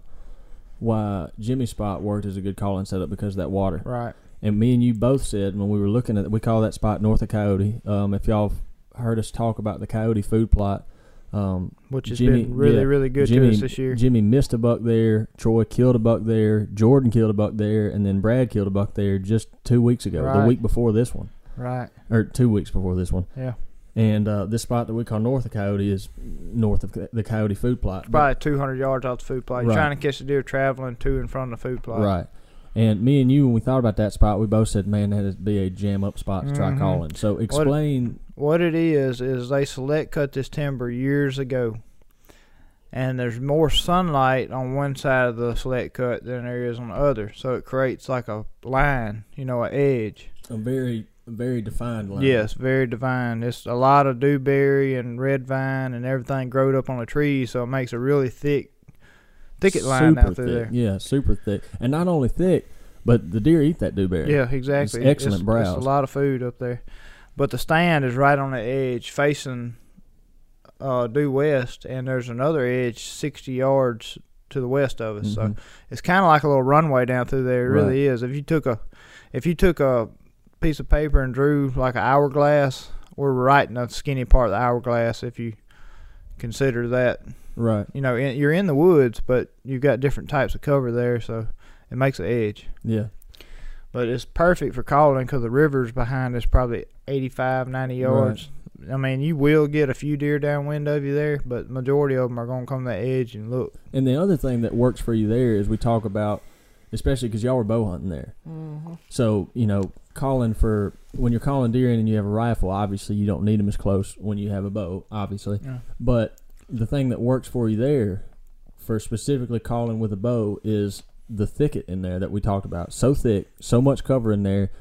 why 0.79 1.29
Jimmy 1.39 1.65
Spot 1.65 2.01
worked 2.01 2.25
as 2.25 2.37
a 2.37 2.41
good 2.41 2.57
calling 2.57 2.85
setup 2.85 3.09
because 3.09 3.33
of 3.35 3.37
that 3.37 3.51
water. 3.51 3.81
Right. 3.85 4.13
And 4.43 4.59
me 4.59 4.73
and 4.73 4.83
you 4.83 4.93
both 4.93 5.23
said 5.23 5.55
when 5.57 5.69
we 5.69 5.79
were 5.79 5.89
looking 5.89 6.17
at, 6.17 6.29
we 6.29 6.39
call 6.39 6.61
that 6.61 6.73
spot 6.73 7.01
north 7.01 7.21
of 7.21 7.29
Coyote. 7.29 7.81
Um, 7.85 8.13
if 8.13 8.27
y'all 8.27 8.51
heard 8.95 9.17
us 9.17 9.31
talk 9.31 9.57
about 9.57 9.79
the 9.79 9.87
Coyote 9.87 10.21
food 10.21 10.51
plot, 10.51 10.85
um, 11.31 11.73
Which 11.89 12.09
has 12.09 12.19
Jimmy- 12.19 12.43
been 12.43 12.55
really, 12.55 12.75
yeah, 12.75 12.81
really 12.83 13.09
good 13.09 13.25
Jimmy, 13.27 13.47
to 13.47 13.53
us 13.55 13.61
this 13.61 13.77
year. 13.79 13.95
Jimmy 13.95 14.21
missed 14.21 14.53
a 14.53 14.57
buck 14.59 14.81
there. 14.83 15.29
Troy 15.37 15.63
killed 15.63 15.95
a 15.95 15.99
buck 15.99 16.21
there. 16.25 16.65
Jordan 16.67 17.09
killed 17.09 17.31
a 17.31 17.33
buck 17.33 17.53
there, 17.55 17.87
and 17.89 18.05
then 18.05 18.19
Brad 18.21 18.49
killed 18.51 18.67
a 18.67 18.69
buck 18.69 18.93
there 18.93 19.17
just 19.17 19.47
two 19.63 19.81
weeks 19.81 20.05
ago, 20.05 20.21
the 20.41 20.45
week 20.45 20.61
before 20.61 20.91
this 20.91 21.15
one, 21.15 21.29
Right. 21.57 21.89
or 22.11 22.23
two 22.25 22.49
weeks 22.49 22.69
before 22.69 22.93
this 22.95 23.11
one. 23.11 23.25
Yeah. 23.35 23.53
And 23.95 24.27
uh, 24.27 24.45
this 24.45 24.61
spot 24.63 24.87
that 24.87 24.93
we 24.93 25.05
call 25.05 25.19
north 25.19 25.45
of 25.45 25.51
Coyote 25.51 25.89
is 25.89 26.09
north 26.19 26.83
of 26.83 26.91
the 27.13 27.23
Coyote 27.23 27.55
food 27.55 27.81
plot. 27.81 28.05
But- 28.11 28.11
Probably 28.11 28.35
200 28.57 28.75
yards 28.77 29.05
off 29.05 29.19
the 29.19 29.25
food 29.25 29.45
plot. 29.45 29.63
You're 29.63 29.69
Right. 29.69 29.75
trying 29.75 29.95
to 29.97 30.01
catch 30.01 30.19
a 30.19 30.23
deer 30.23 30.43
traveling 30.43 30.97
to 30.97 31.19
and 31.19 31.29
from 31.31 31.49
the 31.51 31.57
food 31.57 31.81
plot. 31.81 32.01
Right. 32.01 32.25
And 32.75 33.01
me 33.03 33.21
and 33.21 33.31
you, 33.31 33.45
when 33.45 33.53
we 33.53 33.61
thought 33.61 33.77
about 33.79 33.97
that 33.97 34.13
spot, 34.13 34.39
we 34.39 34.47
both 34.47 34.67
said, 34.69 34.87
"Man, 34.87 35.11
that'd 35.11 35.43
be 35.45 35.59
a 35.59 35.69
jam 35.69 36.03
up 36.03 36.17
spot 36.17 36.47
to 36.47 36.53
try 36.53 36.71
Mhm. 36.71 36.79
calling." 36.79 37.11
So 37.15 37.37
explain. 37.37 38.19
What 38.35 38.61
it 38.61 38.73
is 38.73 39.21
is 39.21 39.49
they 39.49 39.63
select 39.65 40.11
cut 40.11 40.31
this 40.31 40.49
timber 40.49 40.89
years 40.89 41.37
ago, 41.37 41.75
and 42.91 43.19
there's 43.19 43.39
more 43.39 43.69
sunlight 43.69 44.51
on 44.51 44.73
one 44.73 44.95
side 44.95 45.27
of 45.29 45.35
the 45.37 45.53
select 45.53 45.93
cut 45.93 46.23
than 46.23 46.45
there 46.45 46.65
is 46.65 46.79
on 46.79 46.89
the 46.89 46.95
other, 46.95 47.31
so 47.35 47.53
it 47.53 47.63
creates 47.65 48.09
like 48.09 48.27
a 48.27 48.45
line, 48.63 49.23
you 49.35 49.45
know, 49.45 49.61
an 49.63 49.73
edge. 49.73 50.29
a 50.49 50.57
very, 50.57 51.05
very 51.25 51.61
defined 51.61 52.09
line. 52.09 52.21
Yes, 52.23 52.51
very 52.53 52.85
divine. 52.85 53.43
It's 53.43 53.65
a 53.65 53.75
lot 53.75 54.05
of 54.07 54.19
dewberry 54.19 54.95
and 54.95 55.21
red 55.21 55.47
vine 55.47 55.93
and 55.93 56.05
everything 56.05 56.49
growed 56.49 56.75
up 56.75 56.89
on 56.89 56.99
the 56.99 57.05
trees, 57.05 57.51
so 57.51 57.63
it 57.63 57.67
makes 57.67 57.93
a 57.93 57.99
really 57.99 58.29
thick 58.29 58.72
thicket 59.63 59.83
line 59.83 60.15
super 60.15 60.19
out 60.27 60.35
through 60.35 60.45
thick. 60.45 60.53
there. 60.53 60.69
Yeah, 60.71 60.97
super 60.99 61.35
thick, 61.35 61.63
and 61.79 61.91
not 61.91 62.07
only 62.07 62.29
thick, 62.29 62.69
but 63.05 63.31
the 63.31 63.39
deer 63.39 63.61
eat 63.61 63.79
that 63.79 63.95
dewberry. 63.95 64.31
Yeah, 64.31 64.47
exactly. 64.49 65.01
It's 65.01 65.07
excellent 65.09 65.41
it's, 65.41 65.43
browse. 65.43 65.75
It's 65.77 65.85
a 65.85 65.89
lot 65.89 66.03
of 66.03 66.09
food 66.09 66.41
up 66.43 66.59
there, 66.59 66.83
but 67.35 67.49
the 67.51 67.57
stand 67.57 68.05
is 68.05 68.15
right 68.15 68.37
on 68.37 68.51
the 68.51 68.59
edge, 68.61 69.09
facing 69.11 69.75
uh, 70.79 71.07
due 71.07 71.31
west, 71.31 71.85
and 71.85 72.07
there's 72.07 72.29
another 72.29 72.65
edge 72.65 73.03
sixty 73.03 73.53
yards 73.53 74.17
to 74.49 74.59
the 74.61 74.67
west 74.67 75.01
of 75.01 75.17
us. 75.17 75.33
So 75.33 75.41
Mhm. 75.49 75.57
it's 75.89 76.01
kind 76.01 76.19
of 76.19 76.25
like 76.27 76.43
a 76.43 76.47
little 76.47 76.61
runway 76.63 77.05
down 77.05 77.25
through 77.25 77.43
there. 77.43 77.65
It 77.65 77.69
Right. 77.69 77.81
really 77.85 78.05
is. 78.05 78.21
If 78.21 78.35
you 78.35 78.41
took 78.41 78.65
a, 78.65 78.79
if 79.31 79.45
you 79.45 79.55
took 79.55 79.79
a 79.79 80.09
piece 80.61 80.79
of 80.79 80.87
paper 80.89 81.21
and 81.21 81.33
drew 81.33 81.73
like 81.75 81.95
an 81.95 82.01
hourglass, 82.01 82.91
we're 83.15 83.31
right 83.31 83.67
in 83.67 83.75
the 83.75 83.87
skinny 83.87 84.25
part 84.25 84.47
of 84.47 84.51
the 84.51 84.57
hourglass. 84.57 85.23
If 85.23 85.39
you 85.39 85.53
consider 86.37 86.87
that. 86.89 87.21
Right. 87.55 87.85
You 87.93 88.01
know, 88.01 88.15
in, 88.15 88.37
you're 88.37 88.51
in 88.51 88.67
the 88.67 88.75
woods, 88.75 89.19
but 89.19 89.53
you've 89.63 89.81
got 89.81 89.99
different 89.99 90.29
types 90.29 90.55
of 90.55 90.61
cover 90.61 90.91
there, 90.91 91.19
so 91.19 91.47
it 91.91 91.97
makes 91.97 92.19
an 92.19 92.25
edge. 92.25 92.67
Yeah. 92.83 93.07
But 93.91 94.07
it's 94.07 94.25
perfect 94.25 94.73
for 94.73 94.83
calling 94.83 95.25
because 95.25 95.43
the 95.43 95.51
river's 95.51 95.91
behind 95.91 96.35
us, 96.35 96.45
probably 96.45 96.85
85, 97.07 97.67
90 97.67 97.95
yards. 97.95 98.49
I 98.91 98.97
mean, 98.97 99.21
you 99.21 99.35
will 99.35 99.67
get 99.67 99.89
a 99.89 99.93
few 99.93 100.17
deer 100.17 100.39
downwind 100.39 100.87
of 100.87 101.03
you 101.03 101.13
there, 101.13 101.39
but 101.45 101.69
majority 101.69 102.15
of 102.15 102.29
them 102.29 102.39
are 102.39 102.45
going 102.45 102.65
to 102.65 102.67
come 102.67 102.83
to 102.85 102.89
the 102.89 102.97
edge 102.97 103.35
and 103.35 103.49
look. 103.49 103.75
And 103.93 104.07
the 104.07 104.19
other 104.19 104.35
thing 104.35 104.61
that 104.61 104.73
works 104.73 104.99
for 104.99 105.13
you 105.13 105.27
there 105.27 105.55
is 105.55 105.69
we 105.69 105.77
talk 105.77 106.05
about, 106.05 106.41
especially 106.91 107.29
because 107.29 107.43
y'all 107.43 107.55
were 107.55 107.63
bow 107.63 107.85
hunting 107.85 108.09
there. 108.09 108.33
Mm-hmm. 108.47 108.95
So 109.09 109.49
you 109.53 109.67
know, 109.67 109.91
calling 110.13 110.53
for 110.53 110.93
when 111.13 111.31
you're 111.31 111.39
calling 111.39 111.71
deer 111.71 111.91
in 111.91 111.99
and 111.99 112.09
you 112.09 112.15
have 112.15 112.25
a 112.25 112.29
rifle, 112.29 112.69
obviously 112.71 113.15
you 113.15 113.25
don't 113.25 113.43
need 113.43 113.59
them 113.59 113.67
as 113.67 113.77
close 113.77 114.15
when 114.17 114.37
you 114.37 114.49
have 114.49 114.65
a 114.65 114.69
bow, 114.69 115.05
obviously. 115.11 115.59
Yeah. 115.63 115.79
But 115.99 116.37
the 116.69 116.85
thing 116.87 117.09
that 117.09 117.21
works 117.21 117.47
for 117.47 117.69
you 117.69 117.77
there, 117.77 118.25
for 118.77 118.99
specifically 118.99 119.59
calling 119.59 119.99
with 119.99 120.11
a 120.13 120.17
bow, 120.17 120.59
is 120.63 121.03
the 121.29 121.47
thicket 121.47 121.85
in 121.87 122.01
there 122.01 122.19
that 122.19 122.31
we 122.31 122.41
talked 122.41 122.65
about. 122.65 122.93
So 122.93 123.13
thick, 123.13 123.47
so 123.59 123.81
much 123.81 124.03
cover 124.03 124.31
in 124.31 124.43
there. 124.43 124.71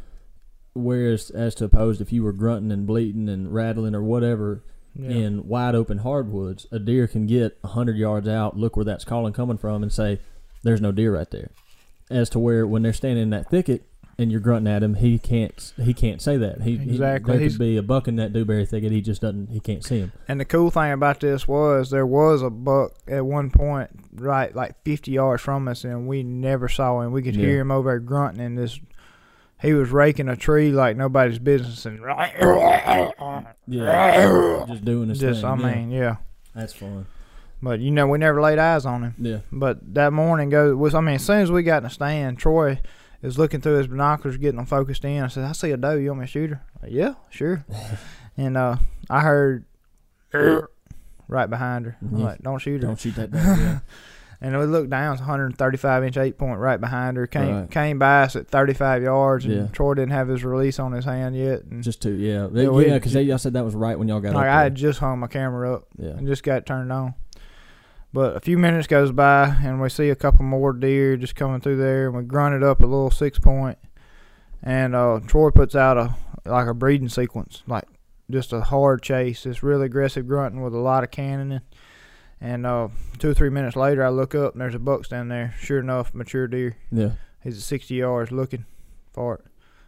Whereas, 0.74 1.30
as 1.30 1.54
to 1.56 1.64
opposed, 1.66 2.00
if 2.00 2.12
you 2.12 2.22
were 2.22 2.32
grunting 2.32 2.72
and 2.72 2.86
bleating 2.86 3.28
and 3.28 3.52
rattling 3.52 3.94
or 3.94 4.02
whatever 4.02 4.62
Yeah. 4.94 5.10
in 5.10 5.48
wide 5.48 5.74
open 5.74 5.98
hardwoods, 5.98 6.66
a 6.70 6.78
deer 6.78 7.06
can 7.06 7.26
get 7.26 7.58
hundred 7.64 7.96
yards 7.96 8.26
out, 8.28 8.56
look 8.58 8.76
where 8.76 8.84
that's 8.84 9.04
calling 9.04 9.32
coming 9.32 9.56
from, 9.58 9.82
and 9.82 9.92
say, 9.92 10.18
"There's 10.62 10.80
no 10.80 10.92
deer 10.92 11.14
right 11.14 11.30
there." 11.30 11.50
As 12.10 12.28
to 12.30 12.38
where 12.38 12.66
when 12.66 12.82
they're 12.82 12.92
standing 12.92 13.22
in 13.22 13.30
that 13.30 13.48
thicket 13.50 13.84
and 14.18 14.30
you're 14.30 14.40
grunting 14.40 14.72
at 14.72 14.82
him, 14.82 14.94
he 14.94 15.18
can't 15.18 15.72
he 15.82 15.94
can't 15.94 16.20
say 16.20 16.36
that. 16.36 16.62
He 16.62 16.76
he- 16.76 16.90
Exactly. 16.90 17.32
there 17.32 17.40
He's- 17.40 17.52
could 17.54 17.60
be 17.60 17.76
a 17.76 17.82
buck 17.82 18.08
in 18.08 18.16
that 18.16 18.32
dewberry 18.32 18.66
thicket. 18.66 18.92
He 18.92 19.00
just 19.00 19.20
doesn't. 19.22 19.48
He 19.50 19.60
can't 19.60 19.84
see 19.84 19.98
him. 20.00 20.12
And 20.28 20.38
the 20.40 20.44
cool 20.44 20.70
thing 20.70 20.92
about 20.92 21.20
this 21.20 21.48
was 21.48 21.90
there 21.90 22.06
was 22.06 22.42
a 22.42 22.50
buck 22.50 22.92
at 23.08 23.24
one 23.24 23.50
point 23.50 23.90
right 24.14 24.54
like 24.54 24.74
50 24.84 25.10
yards 25.12 25.42
from 25.42 25.66
us, 25.68 25.84
and 25.84 26.06
we 26.06 26.22
never 26.22 26.68
saw 26.68 27.00
him. 27.00 27.12
We 27.12 27.22
could 27.22 27.36
Yeah. 27.36 27.46
hear 27.46 27.60
him 27.60 27.70
over 27.70 27.90
there 27.90 27.98
grunting, 28.00 28.40
and 28.44 28.58
this 28.58 28.78
he 29.60 29.72
was 29.74 29.90
raking 29.90 30.28
a 30.28 30.36
tree 30.36 30.72
like 30.72 30.96
nobody's 30.96 31.38
business, 31.38 31.86
and 31.86 32.00
Yeah, 33.66 34.64
just 34.68 34.84
doing 34.84 35.08
his 35.08 35.18
just 35.20 35.40
thing. 35.42 35.50
I 35.50 35.56
yeah. 35.56 35.74
mean, 35.76 35.90
yeah. 35.90 36.16
that's 36.54 36.72
fun. 36.72 37.06
But 37.62 37.78
you 37.80 37.92
know, 37.92 38.08
we 38.08 38.18
never 38.18 38.40
laid 38.42 38.58
eyes 38.58 38.84
on 38.86 39.02
him. 39.04 39.14
Yeah, 39.18 39.38
But 39.52 39.94
that 39.94 40.12
morning 40.12 40.50
goes 40.50 40.94
I 40.94 41.00
mean, 41.00 41.14
as 41.16 41.24
soon 41.24 41.40
as 41.40 41.50
we 41.52 41.62
got 41.62 41.78
in 41.78 41.82
the 41.84 41.90
stand, 41.90 42.38
Troy 42.38 42.80
is 43.22 43.38
looking 43.38 43.60
through 43.60 43.78
his 43.78 43.86
binoculars, 43.86 44.36
getting 44.36 44.56
them 44.56 44.66
focused 44.66 45.04
in. 45.04 45.22
I 45.22 45.28
said, 45.28 45.44
"I 45.44 45.52
see 45.52 45.70
a 45.70 45.76
doe. 45.76 45.96
You 45.96 46.08
want 46.08 46.20
me 46.20 46.26
to 46.26 46.30
shoot 46.32 46.50
her?" 46.50 46.62
Yeah, 46.86 47.14
sure. 47.30 47.64
and 48.36 48.56
uh, 48.56 48.76
I 49.08 49.20
heard 49.20 49.64
right 51.28 51.48
behind 51.50 51.86
her. 51.86 51.96
I'm 52.00 52.22
like, 52.22 52.42
"Don't 52.42 52.58
shoot 52.58 52.82
her." 52.82 52.88
don't 52.88 52.98
shoot 53.00 53.14
that 53.16 53.30
down. 53.30 53.58
Yeah. 53.58 53.78
And 54.44 54.58
we 54.58 54.64
looked 54.64 54.90
down, 54.90 55.12
it's 55.12 55.20
135 55.20 56.02
inch 56.02 56.16
eight 56.16 56.36
point 56.36 56.58
right 56.58 56.80
behind 56.80 57.16
her. 57.16 57.28
Came 57.28 57.54
Right. 57.60 57.70
came 57.70 58.00
by 58.00 58.22
us 58.22 58.34
at 58.34 58.48
35 58.48 59.04
yards, 59.04 59.44
and 59.44 59.54
Yeah. 59.54 59.66
Troy 59.68 59.94
didn't 59.94 60.10
have 60.10 60.26
his 60.26 60.44
release 60.44 60.80
on 60.80 60.90
his 60.90 61.04
hand 61.04 61.36
yet. 61.36 61.62
And 61.62 61.80
Just 61.80 62.02
to 62.02 62.10
yeah, 62.10 62.48
Yeah, 62.52 62.76
yeah, 62.80 62.94
because 62.94 63.14
y'all 63.14 63.38
said 63.38 63.52
that 63.52 63.64
was 63.64 63.76
right 63.76 63.96
when 63.96 64.08
y'all 64.08 64.18
got 64.18 64.34
like 64.34 64.48
up 64.48 64.52
I 64.52 64.62
had 64.64 64.74
just 64.74 64.98
hung 64.98 65.20
my 65.20 65.28
camera 65.28 65.72
up 65.72 65.84
there. 65.96 66.16
and 66.16 66.26
just 66.26 66.42
got 66.42 66.56
it 66.56 66.66
turned 66.66 66.90
on. 66.92 67.14
But 68.12 68.36
a 68.36 68.40
few 68.40 68.58
minutes 68.58 68.86
goes 68.86 69.10
by, 69.10 69.56
and 69.62 69.80
we 69.80 69.88
see 69.88 70.10
a 70.10 70.16
couple 70.16 70.44
more 70.44 70.74
deer 70.74 71.16
just 71.16 71.34
coming 71.34 71.60
through 71.60 71.78
there, 71.78 72.08
and 72.08 72.16
we 72.16 72.22
grunted 72.24 72.62
up 72.62 72.80
a 72.82 72.86
little 72.86 73.10
six 73.10 73.38
point, 73.38 73.78
and 74.62 74.94
uh, 74.94 75.20
Troy 75.26 75.50
puts 75.50 75.74
out 75.74 75.96
a 75.96 76.14
like 76.44 76.66
a 76.66 76.74
breeding 76.74 77.08
sequence, 77.08 77.62
like 77.66 77.84
just 78.30 78.52
a 78.52 78.62
hard 78.62 79.02
chase, 79.02 79.44
this 79.44 79.62
really 79.62 79.86
aggressive 79.86 80.26
grunting 80.26 80.62
with 80.62 80.74
a 80.74 80.78
lot 80.78 81.04
of 81.04 81.10
cannoning. 81.10 81.60
And 82.40 82.66
uh, 82.66 82.88
two 83.18 83.30
or 83.30 83.34
three 83.34 83.50
minutes 83.50 83.76
later, 83.76 84.04
I 84.04 84.08
look 84.08 84.34
up 84.34 84.52
and 84.52 84.60
there's 84.60 84.74
a 84.74 84.80
buck 84.80 85.04
standing 85.04 85.28
there. 85.28 85.54
Sure 85.60 85.78
enough, 85.78 86.12
mature 86.12 86.48
deer. 86.48 86.76
Yeah, 86.90 87.12
He's 87.42 87.56
at 87.56 87.62
60 87.62 87.94
yards 87.94 88.32
looking 88.32 88.66
for 89.12 89.36
it. 89.36 89.44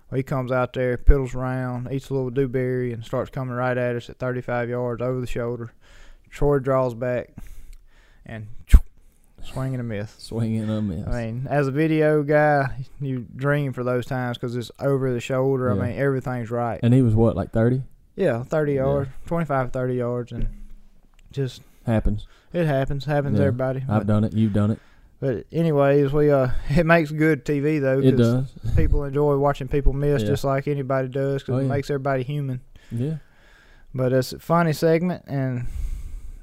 Well, 0.09 0.19
he 0.19 0.23
comes 0.23 0.53
out 0.53 0.73
there, 0.73 0.97
piddles 0.97 1.35
around, 1.35 1.89
eats 1.91 2.11
a 2.11 2.15
little 2.15 2.31
dewberry, 2.31 2.93
and 2.93 3.05
starts 3.05 3.31
coming 3.31 3.55
right 3.55 3.77
at 3.77 3.97
us 3.97 4.09
at 4.09 4.19
35 4.19 4.69
yards 4.69 5.03
over 5.03 5.21
the 5.21 5.27
shoulder. 5.27 5.73
Troy 6.31 6.61
draws 6.61 6.95
back 6.95 7.31
and 8.27 8.47
swing 9.43 9.75
and 9.75 9.81
a 9.81 9.85
miss. 9.85 10.15
swinging 10.19 10.61
and 10.63 10.71
a 10.71 10.81
miss. 10.83 11.07
I 11.07 11.27
mean, 11.27 11.47
as 11.51 11.67
a 11.69 11.71
video 11.71 12.23
guy, 12.23 12.87
you 13.01 13.27
dream 13.37 13.73
for 13.73 13.85
those 13.85 14.07
times 14.07 14.39
because 14.39 14.57
it's 14.57 14.71
over 14.81 15.13
the 15.13 15.21
shoulder. 15.21 15.75
Yeah. 15.75 15.83
I 15.83 15.87
mean, 15.89 15.99
everything's 15.99 16.51
right. 16.51 16.81
and 16.83 16.95
he 16.95 17.03
was 17.03 17.15
what, 17.15 17.37
like 17.37 17.51
thirty? 17.53 17.83
Yeah, 18.17 18.45
30 18.45 18.75
Yeah. 18.75 18.81
yards, 18.83 19.11
25, 19.27 19.73
30 19.73 19.95
yards, 19.97 20.31
and 20.33 20.47
just 21.33 21.63
Happens. 21.85 22.29
it 22.53 22.65
happens. 22.67 23.05
Happens 23.07 23.37
to 23.37 23.43
Yeah. 23.43 23.49
everybody. 23.49 23.81
I've 23.81 23.87
But, 24.01 24.07
done 24.07 24.23
it. 24.25 24.33
You've 24.35 24.53
done 24.53 24.71
it. 24.71 24.79
but 25.19 25.45
anyways, 25.53 26.13
we 26.13 26.31
uh, 26.31 26.51
it 26.71 26.87
makes 26.87 27.11
good 27.11 27.45
TV 27.45 27.81
though. 27.81 27.99
It 27.99 28.17
'cause 28.17 28.45
does. 28.63 28.75
people 28.77 29.03
enjoy 29.05 29.37
watching 29.37 29.67
people 29.69 29.93
miss 29.93 30.23
just 30.23 30.45
like 30.45 30.69
anybody 30.69 31.09
does 31.09 31.43
because 31.43 31.57
Oh, 31.57 31.65
it 31.65 31.69
makes 31.69 31.91
everybody 31.91 32.23
human. 32.23 32.61
Yeah. 32.93 33.17
But 33.93 34.13
it's 34.13 34.33
a 34.33 34.39
funny 34.39 34.73
segment, 34.73 35.25
and 35.27 35.67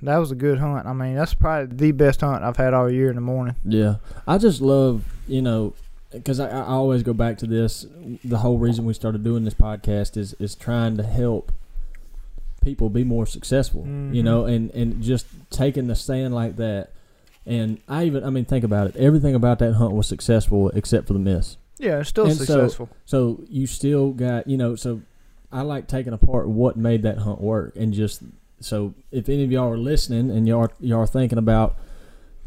that 0.04 0.18
was 0.18 0.32
a 0.32 0.36
good 0.36 0.58
hunt. 0.60 0.86
I 0.88 0.94
mean, 0.94 1.16
that's 1.16 1.34
probably 1.34 1.76
the 1.76 1.92
best 1.92 2.22
hunt 2.22 2.44
I've 2.44 2.58
had 2.58 2.74
all 2.74 2.90
year 2.92 3.10
in 3.10 3.16
the 3.16 3.22
morning. 3.22 3.56
Yeah, 3.66 3.96
I 4.28 4.38
just 4.38 4.62
love 4.62 5.04
you 5.28 5.42
know 5.42 5.74
because 6.12 6.40
I, 6.40 6.50
I 6.50 6.64
always 6.66 7.04
go 7.04 7.14
back 7.14 7.38
to 7.40 7.48
this. 7.48 7.86
The 8.24 8.40
whole 8.40 8.58
reason 8.58 8.86
we 8.86 8.94
started 8.94 9.24
doing 9.24 9.44
this 9.44 9.54
podcast 9.54 10.18
is 10.18 10.34
is 10.36 10.56
trying 10.56 10.98
to 10.98 11.04
help 11.04 11.52
people 12.64 12.90
be 12.90 13.04
more 13.04 13.26
successful. 13.26 13.82
You 13.86 14.22
Mhm. 14.22 14.24
know, 14.24 14.46
and 14.46 14.70
and 14.72 15.02
just 15.02 15.26
taking 15.50 15.88
the 15.88 15.96
stand 15.96 16.34
like 16.36 16.58
that. 16.58 16.90
And 17.46 17.80
I 17.90 18.04
even 18.06 18.24
I 18.24 18.30
mean 18.30 18.46
think 18.46 18.64
about 18.64 18.88
it. 18.88 18.96
Everything 18.98 19.34
about 19.36 19.60
that 19.60 19.74
hunt 19.74 19.94
was 19.94 20.08
successful 20.08 20.70
except 20.70 21.08
for 21.08 21.14
the 21.14 21.20
miss. 21.20 21.58
Yeah, 21.80 22.00
it's 22.00 22.10
still 22.10 22.26
And 22.26 22.36
so- 22.36 22.44
successful. 22.46 22.90
So 23.06 23.42
you 23.50 23.66
still 23.66 24.12
got 24.12 24.48
you 24.48 24.58
know 24.58 24.76
so 24.76 25.02
I 25.52 25.62
like 25.64 25.88
taking 25.88 26.14
apart 26.14 26.48
what 26.50 26.78
made 26.78 27.02
that 27.04 27.18
hunt 27.20 27.42
work 27.42 27.76
and 27.76 27.94
just 27.94 28.22
so 28.64 28.94
if 29.12 29.28
any 29.30 29.44
of 29.44 29.52
y'all 29.52 29.70
are 29.72 29.78
listening 29.78 30.30
and 30.32 30.48
y'all 30.48 30.62
are, 30.62 30.72
y'all 30.80 31.00
are 31.02 31.08
thinking 31.08 31.38
about 31.38 31.76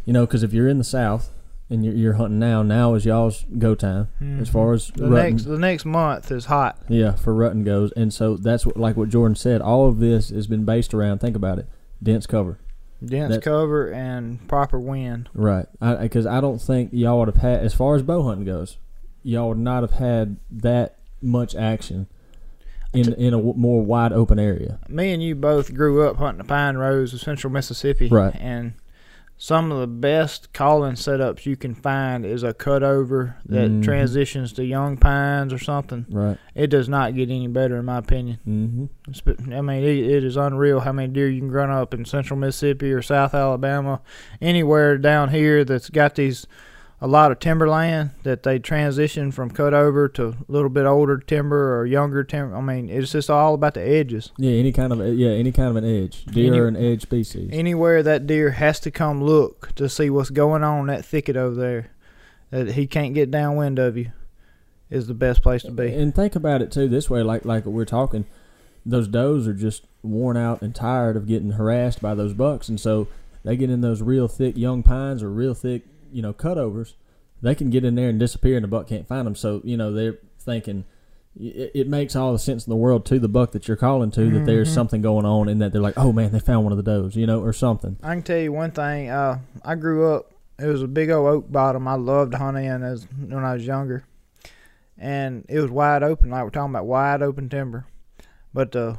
you 0.04 0.12
know 0.12 0.26
because 0.26 0.42
if 0.42 0.52
you're 0.52 0.68
in 0.68 0.78
the 0.78 0.84
south 0.84 1.30
and 1.70 1.84
you're, 1.84 1.94
you're 1.94 2.12
hunting 2.14 2.38
now 2.38 2.62
now 2.62 2.94
is 2.94 3.04
y'all's 3.04 3.44
go 3.58 3.74
time 3.74 4.08
as 4.40 4.48
Mhm. 4.48 4.52
far 4.52 4.72
as 4.74 4.88
the 4.94 5.08
rutting, 5.08 5.34
next 5.36 5.44
the 5.44 5.58
next 5.58 5.84
month 5.84 6.30
is 6.30 6.44
hot. 6.46 6.78
yeah 6.88 7.12
for 7.12 7.34
rutting 7.34 7.64
goes 7.64 7.90
and 7.92 8.12
so 8.12 8.36
that's 8.36 8.64
what 8.66 8.76
like 8.76 8.96
what 8.96 9.08
Jordan 9.08 9.34
said 9.34 9.60
all 9.62 9.88
of 9.88 9.98
this 9.98 10.28
has 10.30 10.46
been 10.46 10.64
based 10.64 10.92
around 10.94 11.18
think 11.18 11.36
about 11.36 11.58
it 11.58 11.66
dense 12.02 12.26
cover 12.26 12.58
Dense 13.04 13.34
That's- 13.34 13.44
cover 13.44 13.90
and 13.92 14.46
proper 14.48 14.78
wind. 14.80 15.28
right 15.34 15.66
because 16.00 16.26
I, 16.26 16.40
don't 16.40 16.60
think 16.60 16.90
y'all 16.92 17.18
would 17.18 17.28
have 17.28 17.36
had 17.36 17.60
as 17.60 17.74
far 17.74 17.96
as 17.96 18.02
bow 18.02 18.22
hunting 18.22 18.46
goes 18.46 18.78
y'all 19.22 19.48
would 19.48 19.58
not 19.58 19.82
have 19.82 19.92
had 19.92 20.36
that 20.50 20.96
much 21.22 21.54
action 21.54 22.06
in 22.94 23.12
in 23.14 23.34
a 23.34 23.38
more 23.38 23.82
wide 23.84 24.12
open 24.12 24.38
area 24.38 24.78
Me 24.88 25.12
and 25.12 25.22
you 25.22 25.34
both 25.34 25.74
grew 25.74 26.06
up 26.08 26.16
hunting 26.16 26.38
the 26.38 26.44
pine 26.44 26.76
rows 26.76 27.12
of 27.14 27.20
central 27.20 27.52
Mississippi. 27.52 28.08
Right. 28.08 28.34
And 28.38 28.74
some 29.36 29.72
of 29.72 29.80
the 29.80 29.88
best 29.88 30.52
calling 30.52 30.92
setups 30.94 31.44
you 31.44 31.56
can 31.56 31.74
find 31.74 32.24
is 32.24 32.44
a 32.44 32.54
cutover 32.54 33.34
that 33.46 33.68
Mhm. 33.68 33.82
transitions 33.82 34.52
to 34.52 34.64
young 34.64 34.96
pines 34.96 35.52
or 35.52 35.58
something. 35.58 36.06
right 36.08 36.38
It 36.54 36.68
does 36.68 36.88
not 36.88 37.16
get 37.16 37.30
any 37.30 37.48
better, 37.48 37.76
in 37.78 37.84
my 37.84 37.98
opinion. 37.98 38.38
mm-hmm. 38.48 39.52
I 39.52 39.60
mean, 39.60 39.82
it, 39.82 39.98
it 39.98 40.24
is 40.24 40.36
unreal 40.36 40.80
how 40.80 40.92
many 40.92 41.12
deer 41.12 41.28
you 41.28 41.40
can 41.40 41.50
run 41.50 41.68
up 41.70 41.92
in 41.92 42.04
central 42.04 42.38
Mississippi 42.38 42.92
or 42.92 43.02
South 43.02 43.34
Alabama, 43.34 44.00
anywhere 44.40 44.96
down 44.98 45.30
here 45.30 45.64
that's 45.64 45.90
got 45.90 46.14
these 46.14 46.46
a 47.04 47.06
lot 47.06 47.30
of 47.30 47.38
timberland 47.38 48.12
that 48.22 48.44
they 48.44 48.58
transition 48.58 49.30
from 49.30 49.50
cut 49.50 49.74
over 49.74 50.08
to 50.08 50.28
a 50.28 50.36
little 50.48 50.70
bit 50.70 50.86
older 50.86 51.18
timber 51.18 51.78
or 51.78 51.84
younger 51.84 52.24
timber. 52.24 52.56
I 52.56 52.62
mean, 52.62 52.88
it's 52.88 53.12
just 53.12 53.28
all 53.28 53.52
about 53.52 53.74
the 53.74 53.82
edges. 53.86 54.32
Yeah, 54.38 54.52
any 54.52 54.72
kind 54.72 54.90
of 54.90 55.14
yeah, 55.14 55.28
any 55.28 55.52
kind 55.52 55.68
of 55.68 55.76
an 55.76 55.84
edge. 55.84 56.24
Deer 56.24 56.46
Any- 56.46 56.60
are 56.60 56.66
an 56.66 56.76
edge 56.76 57.02
species. 57.02 57.50
Anywhere 57.52 58.02
that 58.02 58.26
deer 58.26 58.52
has 58.52 58.80
to 58.80 58.90
come 58.90 59.22
look 59.22 59.74
to 59.74 59.86
see 59.86 60.08
what's 60.08 60.30
going 60.30 60.64
on 60.64 60.80
in 60.80 60.86
that 60.86 61.04
thicket 61.04 61.36
over 61.36 61.54
there, 61.54 61.90
that 62.48 62.72
he 62.72 62.86
can't 62.86 63.12
get 63.12 63.30
downwind 63.30 63.78
of 63.78 63.98
you, 63.98 64.10
is 64.88 65.06
the 65.06 65.12
best 65.12 65.42
place 65.42 65.62
to 65.64 65.72
be. 65.72 65.92
And 65.92 66.14
think 66.14 66.34
about 66.34 66.62
it 66.62 66.72
too 66.72 66.88
this 66.88 67.10
way, 67.10 67.22
like 67.22 67.44
like 67.44 67.66
we're 67.66 67.84
talking, 67.84 68.24
those 68.86 69.08
does 69.08 69.46
are 69.46 69.52
just 69.52 69.84
worn 70.02 70.38
out 70.38 70.62
and 70.62 70.74
tired 70.74 71.18
of 71.18 71.26
getting 71.26 71.50
harassed 71.52 72.00
by 72.00 72.14
those 72.14 72.32
bucks, 72.32 72.70
and 72.70 72.80
so 72.80 73.08
they 73.44 73.58
get 73.58 73.68
in 73.68 73.82
those 73.82 74.00
real 74.00 74.26
thick 74.26 74.56
young 74.56 74.82
pines 74.82 75.22
or 75.22 75.30
real 75.30 75.52
thick, 75.52 75.82
you 76.14 76.22
know, 76.22 76.32
cutovers. 76.32 76.94
They 77.42 77.54
can 77.54 77.68
get 77.68 77.84
in 77.84 77.94
there 77.94 78.08
and 78.08 78.18
disappear, 78.18 78.56
and 78.56 78.64
the 78.64 78.68
buck 78.68 78.86
can't 78.88 79.06
find 79.06 79.26
them. 79.26 79.34
So 79.34 79.60
you 79.64 79.76
know 79.76 79.92
they're 79.92 80.18
thinking. 80.38 80.84
It, 81.38 81.72
it 81.74 81.88
makes 81.88 82.14
all 82.14 82.32
the 82.32 82.38
sense 82.38 82.64
in 82.64 82.70
the 82.70 82.76
world 82.76 83.04
to 83.06 83.18
the 83.18 83.28
buck 83.28 83.50
that 83.52 83.66
you're 83.66 83.76
calling 83.76 84.12
to 84.12 84.30
that 84.30 84.46
there's 84.46 84.70
Mhm. 84.70 84.74
something 84.74 85.02
going 85.02 85.26
on, 85.26 85.48
and 85.48 85.60
that 85.60 85.72
they're 85.72 85.82
like, 85.82 85.98
oh 85.98 86.12
man, 86.12 86.30
they 86.30 86.38
found 86.38 86.62
one 86.64 86.72
of 86.72 86.76
the 86.76 86.84
does, 86.84 87.16
you 87.16 87.26
know, 87.26 87.42
or 87.42 87.52
something. 87.52 87.96
I 88.04 88.14
can 88.14 88.22
tell 88.22 88.38
you 88.38 88.52
one 88.52 88.70
thing. 88.70 89.10
Uh, 89.10 89.40
I 89.64 89.74
grew 89.74 90.14
up. 90.14 90.30
It 90.60 90.66
was 90.66 90.82
a 90.82 90.86
big 90.86 91.10
old 91.10 91.26
oak 91.28 91.50
bottom. 91.52 91.88
I 91.88 91.94
loved 91.94 92.34
hunting 92.34 92.66
in 92.66 92.84
as 92.84 93.08
when 93.18 93.44
I 93.44 93.54
was 93.54 93.66
younger, 93.66 94.04
and 94.96 95.44
it 95.48 95.58
was 95.58 95.70
wide 95.70 96.02
open. 96.04 96.30
Like 96.30 96.44
we're 96.44 96.50
talking 96.50 96.72
about 96.72 96.86
wide 96.86 97.20
open 97.22 97.48
timber, 97.48 97.86
but 98.52 98.70
the 98.72 98.96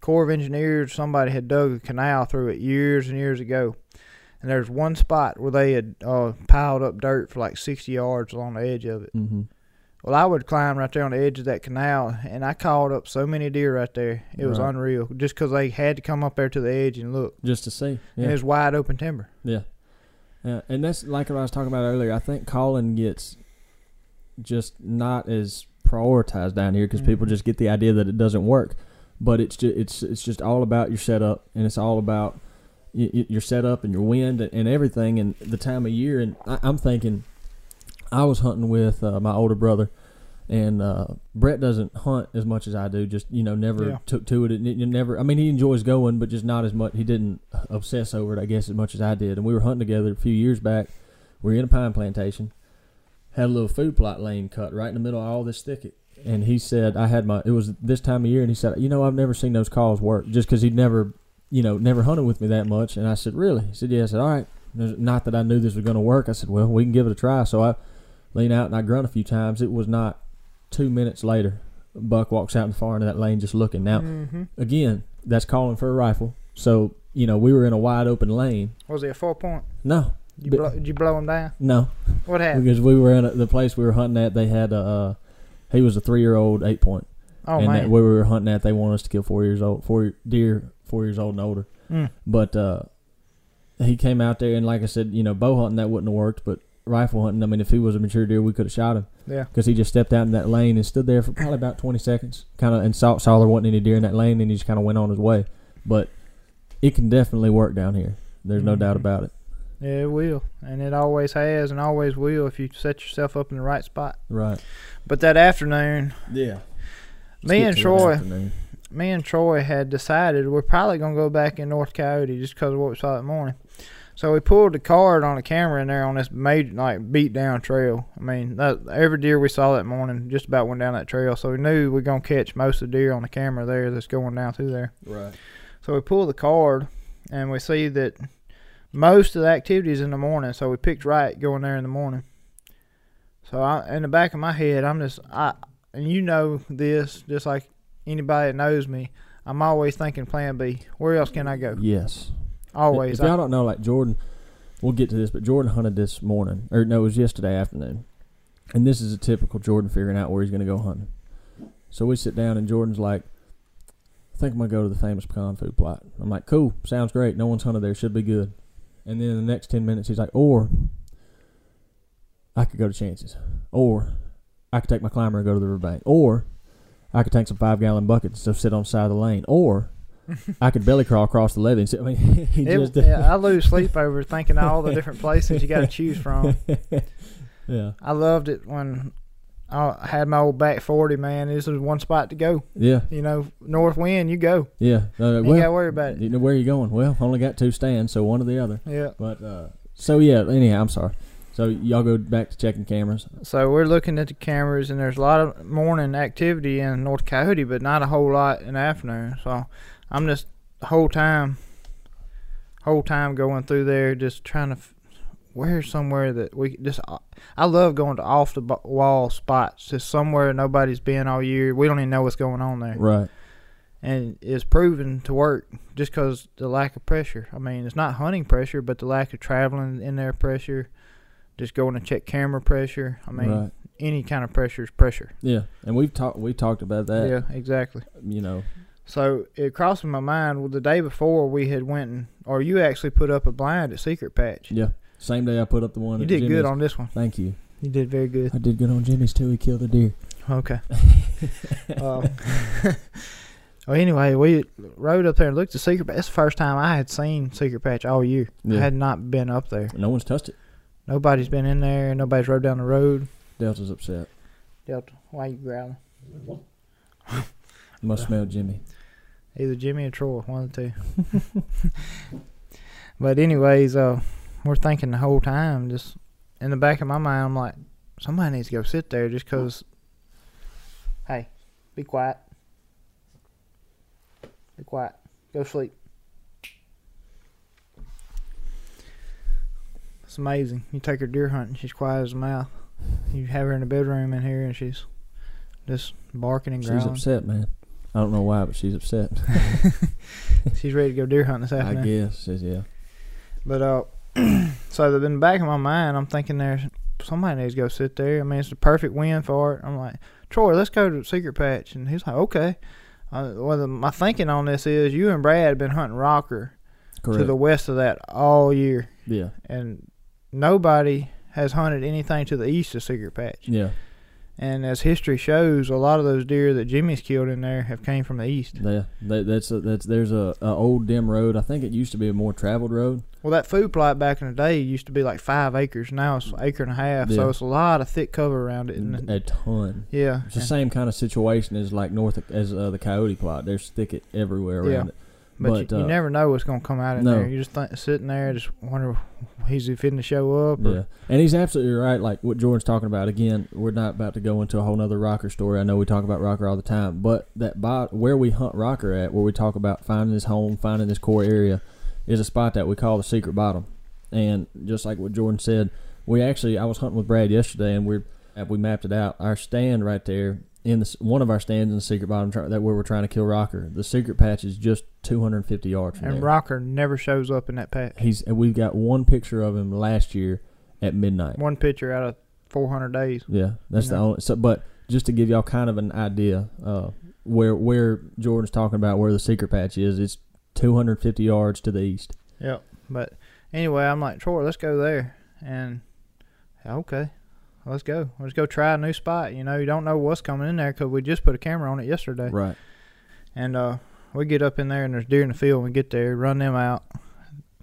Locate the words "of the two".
270.62-272.40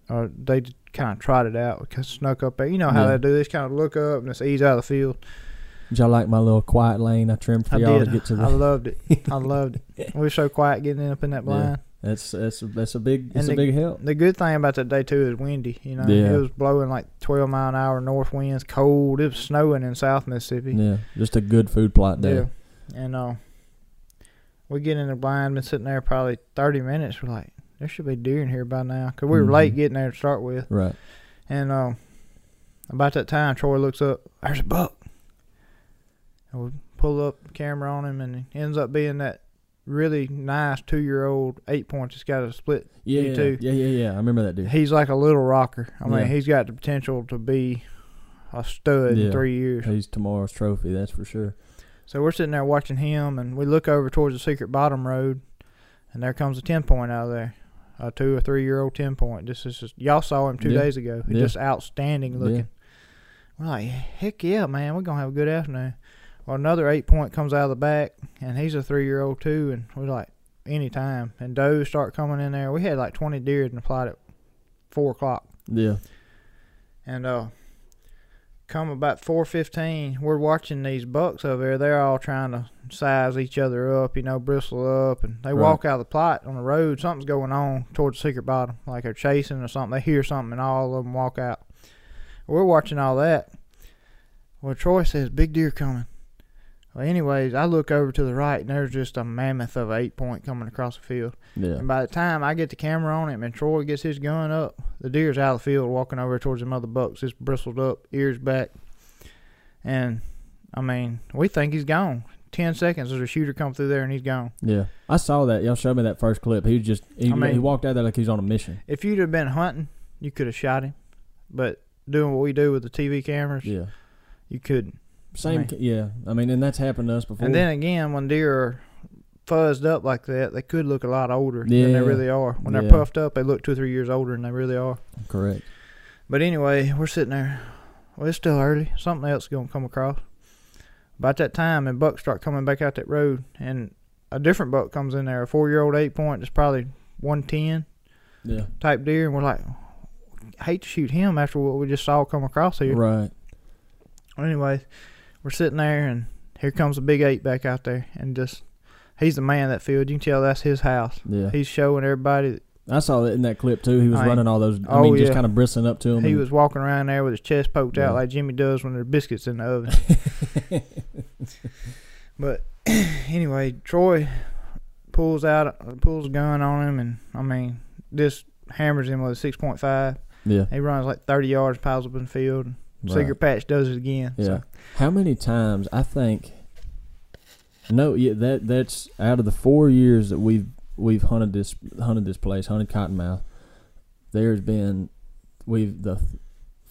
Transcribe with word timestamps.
Or 0.10 0.30
they 0.36 0.64
kind 0.94 1.12
of 1.14 1.20
trotted 1.20 1.56
out, 1.56 1.88
snuck 2.04 2.42
up 2.42 2.58
there. 2.58 2.66
You 2.68 2.78
know 2.80 2.90
how 2.90 3.04
Yeah. 3.06 3.12
they 3.12 3.18
do. 3.20 3.34
They 3.34 3.42
just 3.42 3.52
kind 3.52 3.66
of 3.66 3.72
look 3.72 3.96
up 3.96 4.20
and 4.20 4.28
just 4.28 4.42
ease 4.42 4.62
out 4.62 4.78
of 4.80 4.84
the 4.88 4.88
field. 4.88 5.18
Did 5.90 6.00
y'all 6.00 6.10
like 6.10 6.28
my 6.28 6.40
little 6.40 6.62
quiet 6.62 7.00
lane 7.00 7.30
I 7.32 7.36
trimmed 7.36 7.68
for 7.68 7.76
I 7.76 7.80
y'all 7.80 8.00
did. 8.00 8.06
to 8.06 8.12
get 8.12 8.26
to 8.26 8.36
I 8.36 8.48
loved 8.48 8.88
it. 8.88 9.00
I 9.32 9.36
loved 9.36 9.80
it. 9.98 10.12
We 10.16 10.22
were 10.22 10.30
so 10.30 10.48
quiet 10.50 10.82
getting 10.84 11.10
up 11.10 11.24
in 11.24 11.32
that 11.32 11.44
Yeah. 11.46 11.76
That's 12.02 12.32
that's 12.32 12.62
that's 12.62 12.96
a 12.96 13.00
big 13.00 13.24
And 13.32 13.38
it's 13.38 13.48
a 13.48 13.52
the- 13.52 13.56
big 13.58 13.74
help. 13.74 14.04
The 14.04 14.16
good 14.16 14.38
thing 14.38 14.56
about 14.56 14.76
that 14.76 14.88
day 14.88 15.04
too 15.04 15.32
is 15.32 15.36
windy. 15.38 15.80
You 15.84 15.98
know, 15.98 16.08
Yeah. 16.08 16.34
it 16.34 16.38
was 16.38 16.50
blowing 16.50 16.90
like 16.90 17.06
12 17.20 17.50
mile 17.50 17.70
an 17.70 17.76
hour 17.76 18.00
north 18.00 18.32
winds, 18.32 18.64
cold. 18.64 19.20
It 19.20 19.28
was 19.32 19.38
snowing 19.38 19.84
in 19.84 19.96
South 19.96 20.26
Mississippi. 20.26 20.74
Yeah, 20.76 20.98
just 21.18 21.36
a 21.36 21.42
good 21.42 21.70
food 21.70 21.94
plot 21.94 22.22
day. 22.22 22.36
Yeah. 22.36 22.46
And 22.96 23.16
uh, 23.16 23.34
we 24.70 24.80
get 24.80 24.96
in 24.98 25.08
the 25.10 25.16
blind, 25.16 25.56
been 25.56 25.64
sitting 25.64 25.84
there 25.86 26.00
probably 26.02 26.38
30 26.56 26.80
minutes. 26.82 27.22
We're 27.22 27.34
like, 27.34 27.50
there 27.80 27.88
should 27.90 28.06
be 28.06 28.16
deer 28.16 28.42
in 28.42 28.50
here 28.50 28.66
by 28.66 28.84
now. 28.84 29.08
Because 29.08 29.28
we 29.30 29.40
were 29.42 29.46
Mhm. 29.48 29.52
late 29.52 29.76
getting 29.76 29.96
there 29.96 30.12
to 30.12 30.18
start 30.18 30.42
with. 30.42 30.66
Right. 30.70 30.96
And 31.50 31.72
uh, 31.72 31.94
about 32.90 33.14
that 33.14 33.28
time, 33.28 33.56
Troy 33.56 33.78
looks 33.78 34.02
up, 34.02 34.22
there's 34.42 34.60
a 34.62 34.64
buck. 34.64 34.96
And 36.52 36.64
we 36.64 36.72
pull 36.98 37.22
up 37.26 37.54
camera 37.54 37.92
on 37.92 38.06
him, 38.06 38.22
and 38.22 38.36
it 38.38 38.44
ends 38.58 38.78
up 38.78 38.92
being 38.94 39.18
that 39.20 39.42
really 39.89 40.28
nice 40.30 40.82
two 40.82 40.99
year 40.99 41.25
old 41.25 41.60
eight 41.67 41.88
point 41.88 42.12
that's 42.12 42.23
got 42.23 42.43
a 42.43 42.54
split. 42.54 42.89
Yeah, 43.04 43.21
Me 43.21 43.30
yeah, 43.30 43.36
too. 43.36 43.58
yeah, 43.60 43.71
yeah. 43.71 44.12
I 44.13 44.15
remember 44.17 44.43
that 44.43 44.54
dude. 44.54 44.67
He's 44.69 44.91
like 44.91 45.10
a 45.10 45.15
little 45.15 45.41
rocker. 45.41 45.89
I 45.99 46.08
mean, 46.08 46.19
Yeah. 46.19 46.25
he's 46.25 46.47
got 46.47 46.67
the 46.67 46.73
potential 46.73 47.23
to 47.30 47.38
be 47.38 47.84
a 48.54 48.63
stud 48.63 49.17
Yeah. 49.17 49.25
in 49.28 49.32
three 49.32 49.58
years. 49.58 49.86
He's 49.86 50.08
tomorrow's 50.08 50.52
trophy, 50.52 50.93
that's 50.93 51.12
for 51.12 51.25
sure. 51.25 51.56
So 52.06 52.21
we're 52.21 52.32
sitting 52.32 52.52
there 52.52 52.65
watching 52.65 52.97
him, 52.97 53.38
and 53.38 53.56
we 53.56 53.65
look 53.65 53.88
over 53.88 54.10
towards 54.10 54.36
the 54.36 54.39
secret 54.39 54.71
bottom 54.71 55.08
road, 55.08 55.41
and 56.13 56.23
there 56.23 56.34
comes 56.34 56.58
a 56.58 56.62
ten 56.62 56.82
point 56.84 57.12
out 57.12 57.25
of 57.28 57.32
there, 57.32 57.54
a 57.99 58.10
two 58.12 58.36
or 58.36 58.41
three 58.41 58.63
year 58.63 58.82
old 58.82 58.95
ten 58.95 59.15
point. 59.15 59.45
This 59.45 59.65
is 59.65 59.80
just, 59.80 59.93
y'all 59.99 60.21
saw 60.23 60.49
him 60.49 60.58
two 60.58 60.71
Yeah. 60.71 60.82
days 60.82 60.97
ago. 60.97 61.21
He's 61.28 61.38
just 61.38 61.58
outstanding 61.58 62.39
looking. 62.39 62.67
We're 63.60 63.65
like, 63.67 63.86
heck 63.88 64.43
yeah, 64.43 64.65
man, 64.67 64.95
we're 64.95 65.02
gonna 65.02 65.19
have 65.19 65.30
a 65.30 65.34
good 65.34 65.47
afternoon. 65.49 65.93
Well, 66.50 66.56
another 66.56 66.90
eight 66.90 67.06
point 67.06 67.32
comes 67.32 67.54
out 67.54 67.66
of 67.66 67.70
the 67.70 67.76
back, 67.76 68.14
and 68.42 68.58
he's 68.58 68.74
a 68.74 68.82
three 68.82 69.06
year 69.06 69.22
old 69.22 69.40
too, 69.40 69.70
and 69.72 69.86
we're 69.96 70.12
like, 70.12 70.30
anytime. 70.66 71.34
And 71.40 71.56
does 71.56 71.88
start 71.88 72.16
coming 72.16 72.40
in 72.44 72.54
there. 72.54 72.72
We 72.72 72.82
had 72.82 72.98
like 72.98 73.14
twenty 73.14 73.40
deer 73.40 73.66
in 73.66 73.76
the 73.76 73.82
plot 73.82 74.08
at 74.08 74.18
four 74.90 75.12
o'clock. 75.12 75.46
Yeah. 75.68 75.98
And 77.06 77.28
uh 77.28 77.48
come 78.66 78.90
about 78.90 79.24
four 79.24 79.46
fifteen, 79.46 80.18
we're 80.22 80.40
watching 80.40 80.82
these 80.82 81.06
bucks 81.06 81.46
over 81.46 81.64
there. 81.64 81.78
They're 81.78 82.02
all 82.02 82.18
trying 82.18 82.54
to 82.54 82.72
size 82.90 83.38
each 83.38 83.60
other 83.60 84.04
up, 84.04 84.18
you 84.18 84.24
know, 84.24 84.40
bristle 84.40 85.12
up 85.12 85.24
and 85.24 85.44
they 85.44 85.54
Right. 85.54 85.62
walk 85.62 85.86
out 85.86 85.94
of 85.94 86.00
the 86.00 86.06
plot 86.06 86.48
on 86.48 86.56
the 86.56 86.62
road, 86.64 87.00
something's 87.00 87.26
going 87.26 87.52
on 87.52 87.86
towards 87.94 88.20
the 88.20 88.28
secret 88.30 88.48
bottom. 88.48 88.80
Like 88.88 89.04
they're 89.04 89.14
chasing 89.14 89.62
or 89.62 89.68
something. 89.68 89.92
They 89.92 90.02
hear 90.02 90.24
something 90.24 90.54
and 90.54 90.62
all 90.62 90.96
of 90.96 91.04
them 91.04 91.14
walk 91.14 91.38
out. 91.38 91.62
We're 92.48 92.64
watching 92.64 92.98
all 92.98 93.16
that. 93.18 93.52
Well 94.64 94.74
Troy 94.74 95.04
says, 95.04 95.30
Big 95.30 95.54
deer 95.54 95.70
coming. 95.70 96.08
Well 97.00 97.08
anyways, 97.08 97.54
I 97.54 97.64
look 97.64 97.92
over 97.92 98.12
to 98.12 98.24
the 98.26 98.36
right 98.36 98.60
and 98.60 98.70
there's 98.70 98.92
just 98.92 99.16
a 99.16 99.24
mammoth 99.24 99.78
of 99.78 99.90
eight 99.90 100.18
point 100.18 100.44
coming 100.44 100.68
across 100.68 100.98
the 100.98 101.04
field. 101.04 101.34
Yeah. 101.56 101.76
And 101.76 101.88
by 101.88 102.02
the 102.02 102.12
time 102.12 102.44
I 102.44 102.54
get 102.56 102.72
the 102.72 102.76
camera 102.76 103.16
on 103.16 103.30
him 103.30 103.42
and 103.42 103.54
Troy 103.54 103.84
gets 103.84 104.02
his 104.02 104.20
gun 104.20 104.52
up, 104.52 104.76
the 105.00 105.10
deer's 105.10 105.38
out 105.38 105.56
of 105.56 105.60
the 105.62 105.64
field 105.72 105.90
walking 105.90 106.20
over 106.20 106.38
towards 106.38 106.60
them 106.60 106.74
other 106.74 106.88
bucks, 106.88 107.22
just 107.22 107.40
bristled 107.40 107.80
up, 107.80 108.06
ears 108.12 108.38
back. 108.38 108.72
And 109.82 110.20
I 110.74 110.82
mean, 110.82 111.22
we 111.34 111.48
think 111.48 111.72
he's 111.72 111.86
gone. 111.86 112.26
Ten 112.52 112.74
seconds, 112.74 113.12
there's 113.12 113.22
a 113.22 113.28
shooter 113.28 113.54
come 113.54 113.74
through 113.74 113.88
there 113.88 114.04
and 114.04 114.12
he's 114.12 114.22
gone. 114.22 114.52
Yeah. 114.62 114.88
I 115.08 115.16
saw 115.16 115.46
that. 115.46 115.64
Y'all 115.64 115.76
showed 115.76 115.96
me 115.96 116.04
that 116.04 116.20
first 116.20 116.42
clip. 116.42 116.66
He 116.66 116.80
was 116.80 116.86
just 116.86 117.04
he, 117.18 117.32
I 117.32 117.36
mean- 117.36 117.54
he 117.54 117.60
walked 117.60 117.86
out 117.86 117.94
there 117.94 118.04
like 118.04 118.18
he's 118.18 118.28
on 118.28 118.40
a 118.40 118.42
mission. 118.42 118.82
If 118.88 119.06
you'd 119.06 119.20
have 119.20 119.32
been 119.32 119.48
hunting, 119.48 119.88
you 120.20 120.32
could 120.32 120.48
have 120.48 120.56
shot 120.56 120.84
him. 120.84 120.96
But 121.50 121.82
doing 122.10 122.34
what 122.34 122.42
we 122.42 122.52
do 122.52 122.74
with 122.74 122.84
the 122.84 122.90
TV 122.90 123.24
cameras, 123.24 123.64
Yeah. 123.64 123.86
you 124.50 124.60
couldn't. 124.60 125.00
Same. 125.36 125.62
mean- 125.62 125.70
yeah. 125.80 126.10
I 126.28 126.34
mean, 126.34 126.50
and 126.50 126.62
that's 126.62 126.78
happened 126.78 127.08
to 127.10 127.15
us 127.15 127.26
before. 127.26 127.46
And 127.46 127.54
then 127.56 127.70
again, 127.70 128.13
when 128.13 128.28
deer 128.28 128.54
are 128.54 128.82
fuzzed 129.48 129.86
up 129.86 130.04
like 130.04 130.26
that, 130.26 130.54
they 130.54 130.62
could 130.62 130.86
look 130.86 131.04
a 131.04 131.08
lot 131.08 131.32
older 131.32 131.60
than 131.60 131.94
they 131.94 132.02
really 132.02 132.30
are. 132.30 132.54
When 132.54 132.74
they're 132.74 132.89
puffed 132.89 133.18
up, 133.18 133.36
they 133.36 133.44
look 133.44 133.63
two 133.63 133.72
or 133.72 133.76
three 133.76 133.92
years 133.92 134.10
older 134.10 134.32
than 134.34 134.42
they 134.44 134.52
really 134.52 134.76
are. 134.78 134.98
correct. 135.28 135.62
But 136.30 136.42
anyway, 136.42 136.94
we're 136.98 137.08
sitting 137.08 137.32
there. 137.32 137.60
Well, 138.15 138.28
it's 138.28 138.38
still 138.38 138.60
early. 138.60 138.92
Something 138.98 139.30
else 139.30 139.44
is 139.46 139.48
gonna 139.48 139.68
come 139.68 139.86
across. 139.86 140.20
About 141.18 141.38
that 141.38 141.54
time, 141.54 141.88
and 141.88 142.00
bucks 142.00 142.22
start 142.22 142.42
coming 142.42 142.65
back 142.65 142.82
out 142.82 142.96
that 142.96 143.08
road, 143.08 143.44
and 143.60 143.94
a 144.32 144.39
different 144.39 144.72
buck 144.72 144.92
comes 144.92 145.13
in 145.15 145.26
there, 145.26 145.42
a 145.42 145.48
four-year-old 145.48 145.96
eight 145.96 146.13
point, 146.15 146.42
that's 146.42 146.50
probably 146.50 146.88
one 147.20 147.44
ten 147.44 147.86
Yeah. 148.44 148.65
type 148.80 149.04
deer, 149.04 149.26
and 149.26 149.34
we're 149.36 149.42
like, 149.42 149.62
hate 150.63 150.84
to 150.84 150.88
shoot 150.88 151.12
him 151.12 151.38
after 151.38 151.60
what 151.60 151.76
we 151.78 151.88
just 151.88 152.04
saw 152.06 152.24
come 152.26 152.44
across 152.44 152.80
here. 152.80 152.96
Right. 152.96 153.32
Anyway, 154.38 154.86
we're 155.43 155.49
sitting 155.52 155.78
there, 155.78 156.08
and 156.08 156.25
here 156.60 156.71
comes 156.71 156.97
a 156.97 157.02
big 157.02 157.21
eight 157.21 157.43
back 157.43 157.65
out 157.65 157.84
there, 157.84 158.08
and 158.15 158.36
just 158.36 158.63
he's 159.19 159.36
the 159.36 159.41
man 159.41 159.65
of 159.65 159.69
that 159.71 159.82
field. 159.82 160.10
You 160.10 160.15
can 160.17 160.21
tell 160.23 160.41
that's 160.41 160.62
his 160.62 160.82
house. 160.82 161.19
Yeah. 161.28 161.49
He's 161.52 161.67
showing 161.67 162.04
everybody. 162.04 162.60
I 162.91 162.99
saw 162.99 163.21
that 163.21 163.34
in 163.34 163.43
that 163.43 163.60
clip 163.60 163.84
too. 163.84 163.99
He 163.99 164.08
was 164.08 164.19
I 164.19 164.25
running 164.25 164.47
all 164.47 164.60
those. 164.60 164.80
I 164.88 164.93
Oh, 164.97 165.04
mean, 165.04 165.17
just 165.17 165.32
kind 165.34 165.45
of 165.45 165.54
bristling 165.54 165.86
up 165.86 165.99
to 165.99 166.10
him. 166.10 166.23
He 166.23 166.34
was 166.36 166.49
walking 166.49 166.82
around 166.82 167.06
there 167.08 167.23
with 167.23 167.34
his 167.34 167.39
chest 167.41 167.71
poked 167.71 167.97
Yeah. 167.97 168.10
out 168.10 168.15
like 168.15 168.30
Jimmy 168.30 168.54
does 168.54 168.84
when 168.84 168.93
there's 168.93 169.06
biscuits 169.06 169.45
in 169.47 169.58
the 169.58 169.63
oven. 169.63 170.82
But 172.38 172.65
anyway, 173.28 173.73
Troy 173.84 174.28
pulls 175.12 175.43
out, 175.43 175.99
pulls 176.02 176.28
a 176.28 176.30
gun 176.30 176.62
on 176.62 176.88
him, 176.88 176.99
and 176.99 177.17
I 177.34 177.41
mean, 177.41 177.82
this 178.12 178.45
hammers 178.71 179.10
him 179.10 179.21
with 179.21 179.34
a 179.34 179.36
six 179.36 179.58
point 179.58 179.80
five. 179.80 180.17
yeah. 180.45 180.65
He 180.71 180.80
runs 180.80 181.06
like 181.06 181.25
thirty 181.25 181.49
yards, 181.49 181.80
piles 181.80 182.06
up 182.06 182.15
in 182.15 182.23
the 182.23 182.30
field. 182.30 182.67
Right. 183.04 183.14
Secret 183.14 183.36
Patch 183.36 183.66
does 183.68 183.88
it 183.90 183.98
again. 183.98 184.34
Yeah. 184.38 184.46
So, 184.46 184.64
How 184.98 185.10
many 185.10 185.34
times 185.36 185.88
I 185.94 186.04
think 186.04 186.52
No, 187.90 188.14
yeah, 188.14 188.34
that 188.34 188.68
that's 188.68 189.10
out 189.20 189.40
of 189.40 189.46
the 189.46 189.52
four 189.52 189.90
years 189.90 190.30
that 190.30 190.40
we've 190.40 190.68
we've 190.98 191.24
hunted 191.24 191.54
this 191.54 191.76
hunted 192.00 192.26
this 192.26 192.38
place, 192.38 192.68
hunted 192.68 192.90
Cottonmouth. 192.90 193.42
There's 194.32 194.62
been 194.62 195.10
we've 195.66 196.02
the 196.04 196.22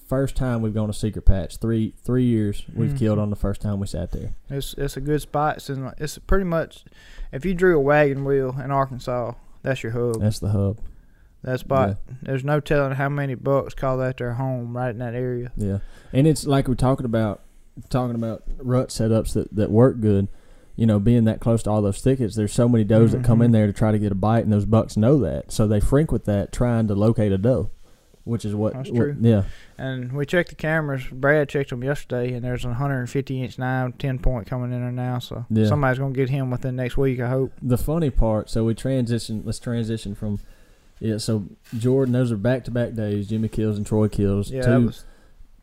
first 0.08 0.34
time 0.36 0.62
we've 0.62 0.72
gone 0.74 0.86
to 0.86 0.92
secret 0.94 1.22
patch 1.26 1.58
three 1.58 1.94
three 2.02 2.24
years 2.24 2.64
we've 2.74 2.92
Mhm. 2.92 2.98
killed 2.98 3.18
on 3.18 3.28
the 3.30 3.36
first 3.36 3.60
time 3.60 3.78
we 3.78 3.86
sat 3.86 4.10
there. 4.12 4.32
It's 4.48 4.74
it's 4.78 4.96
a 4.96 5.00
good 5.02 5.20
spot. 5.20 5.58
It's, 5.58 5.68
in, 5.70 5.92
it's 5.98 6.16
pretty 6.18 6.44
much 6.46 6.84
if 7.30 7.44
you 7.44 7.52
drew 7.54 7.76
a 7.76 7.80
wagon 7.80 8.24
wheel 8.24 8.56
in 8.64 8.70
Arkansas, 8.70 9.34
that's 9.62 9.82
your 9.82 9.92
hub. 9.92 10.20
That's 10.20 10.38
the 10.38 10.48
hub. 10.48 10.78
That 11.48 11.60
spot. 11.60 11.96
There's 12.22 12.44
no 12.44 12.60
telling 12.60 12.92
how 12.92 13.08
many 13.08 13.34
bucks 13.34 13.72
call 13.74 13.96
that 13.98 14.18
their 14.18 14.34
home 14.34 14.76
right 14.76 14.90
in 14.90 14.98
that 14.98 15.14
area. 15.14 15.50
Yeah, 15.56 15.78
and 16.12 16.26
it's 16.26 16.46
like 16.46 16.68
we're 16.68 16.74
talking 16.74 17.06
about 17.06 17.40
talking 17.88 18.14
about 18.16 18.42
rut 18.58 18.88
setups 18.90 19.32
that 19.32 19.54
that 19.54 19.70
work 19.70 20.00
good. 20.00 20.28
You 20.76 20.86
know, 20.86 21.00
being 21.00 21.24
that 21.24 21.40
close 21.40 21.62
to 21.64 21.70
all 21.70 21.82
those 21.82 22.00
thickets, 22.00 22.36
there's 22.36 22.52
so 22.52 22.68
many 22.68 22.84
does 22.84 23.10
that 23.12 23.24
come 23.24 23.40
in 23.42 23.50
Mhm. 23.50 23.54
there 23.54 23.66
to 23.66 23.72
try 23.72 23.90
to 23.92 23.98
get 23.98 24.12
a 24.12 24.14
bite, 24.14 24.44
and 24.44 24.52
those 24.52 24.64
bucks 24.66 24.96
know 24.96 25.18
that, 25.20 25.50
so 25.50 25.66
they 25.66 25.80
frequent 25.80 26.24
that 26.26 26.52
trying 26.52 26.86
to 26.86 26.94
locate 26.94 27.32
a 27.32 27.38
doe, 27.38 27.70
which 28.24 28.44
is 28.44 28.54
what. 28.54 28.74
That's 28.74 28.90
what- 28.90 28.96
true. 29.00 29.16
yeah, 29.20 29.42
And 29.76 30.12
we 30.12 30.24
checked 30.26 30.50
the 30.50 30.54
cameras. 30.54 31.02
Brad 31.10 31.48
checked 31.48 31.70
them 31.70 31.82
yesterday, 31.82 32.32
and 32.34 32.44
there's 32.44 32.64
a 32.64 32.68
150 32.68 33.42
inch 33.42 33.58
nine, 33.58 33.92
10 33.98 34.18
point 34.20 34.46
coming 34.46 34.72
in 34.72 34.80
there 34.80 34.92
now. 34.92 35.18
So 35.18 35.46
Yeah. 35.50 35.66
somebody's 35.66 35.98
gonna 35.98 36.12
get 36.12 36.28
him 36.30 36.50
within 36.50 36.76
next 36.76 36.96
week. 36.96 37.18
I 37.20 37.28
hope. 37.28 37.52
the 37.62 37.78
funny 37.78 38.10
part. 38.10 38.48
So 38.50 38.64
we 38.64 38.74
transition. 38.74 39.42
Let's 39.44 39.58
transition 39.58 40.14
from. 40.14 40.38
Yeah, 41.00 41.18
so 41.18 41.44
Jordan, 41.76 42.12
those 42.12 42.32
are 42.32 42.36
back 42.36 42.64
to 42.64 42.70
back 42.70 42.94
days. 42.94 43.28
Jimmy 43.28 43.48
kills 43.48 43.76
and 43.76 43.86
Troy 43.86 44.08
kills. 44.08 44.50
Yeah, 44.50 44.62
two 44.62 44.70
that 44.70 44.80
was 44.80 45.04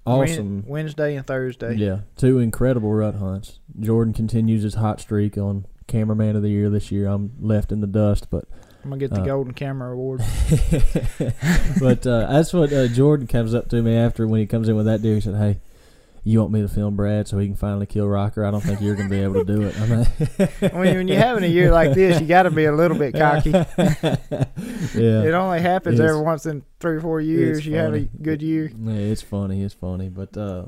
awesome. 0.05 0.63
Wednesday 0.67 1.15
and 1.15 1.25
Thursday. 1.27 1.75
Yeah, 1.75 1.99
two 2.15 2.39
incredible 2.39 2.91
rut 2.93 3.15
hunts. 3.15 3.59
Jordan 3.79 4.13
continues 4.13 4.63
his 4.63 4.75
hot 4.75 5.01
streak 5.01 5.37
on 5.37 5.65
cameraman 5.87 6.35
of 6.35 6.41
the 6.41 6.49
year 6.49 6.69
this 6.69 6.91
year. 6.91 7.07
I'm 7.07 7.33
left 7.39 7.71
in 7.71 7.81
the 7.81 7.87
dust, 7.87 8.27
but 8.29 8.45
I'm 8.83 8.89
gonna 8.89 8.99
get 8.99 9.11
the 9.11 9.21
Uh, 9.21 9.25
Golden 9.25 9.53
Camera 9.53 9.91
Award. 9.91 10.19
but 11.79 12.05
uh, 12.07 12.31
that's 12.31 12.53
what 12.53 12.71
uh, 12.71 12.87
Jordan 12.87 13.27
comes 13.27 13.53
up 13.53 13.69
to 13.69 13.81
me 13.81 13.95
after 13.95 14.27
when 14.27 14.39
he 14.39 14.45
comes 14.45 14.69
in 14.69 14.75
with 14.75 14.85
that 14.85 15.01
deer. 15.01 15.15
He 15.15 15.21
said, 15.21 15.35
"Hey, 15.35 15.59
you 16.27 16.39
want 16.39 16.51
me 16.51 16.61
to 16.61 16.67
film 16.67 16.95
Brad 16.95 17.27
so 17.27 17.37
he 17.37 17.45
can 17.47 17.55
finally 17.55 17.85
kill 17.85 18.07
Rocker? 18.07 18.43
I 18.43 18.51
don't 18.51 18.59
think 18.61 18.81
you're 18.81 18.95
gonna 18.95 19.07
be 19.09 19.21
able 19.21 19.35
to 19.35 19.45
do 19.45 19.61
it." 19.61 19.79
I 19.79 19.85
mean, 19.85 20.05
when, 20.73 20.97
when 20.97 21.07
you're 21.07 21.17
having 21.17 21.43
a 21.43 21.47
year 21.47 21.71
like 21.71 21.93
this, 21.93 22.19
you 22.19 22.25
got 22.27 22.43
to 22.43 22.51
be 22.51 22.65
a 22.65 22.71
little 22.73 22.97
bit 22.97 23.13
cocky. 23.13 23.51
yeah, 24.99 25.23
It 25.23 25.33
only 25.33 25.61
happens 25.61 25.99
It's- 25.99 26.09
every 26.09 26.21
once 26.23 26.45
in 26.45 26.63
three 26.79 26.95
or 26.97 27.01
four 27.01 27.21
years. 27.21 27.65
You 27.65 27.75
have 27.75 27.93
a 27.93 28.01
good 28.01 28.41
year. 28.41 28.71
Yeah, 28.77 28.93
it's 28.93 29.21
funny. 29.21 29.61
It's 29.61 29.73
funny, 29.75 30.09
but 30.09 30.35
uh, 30.35 30.65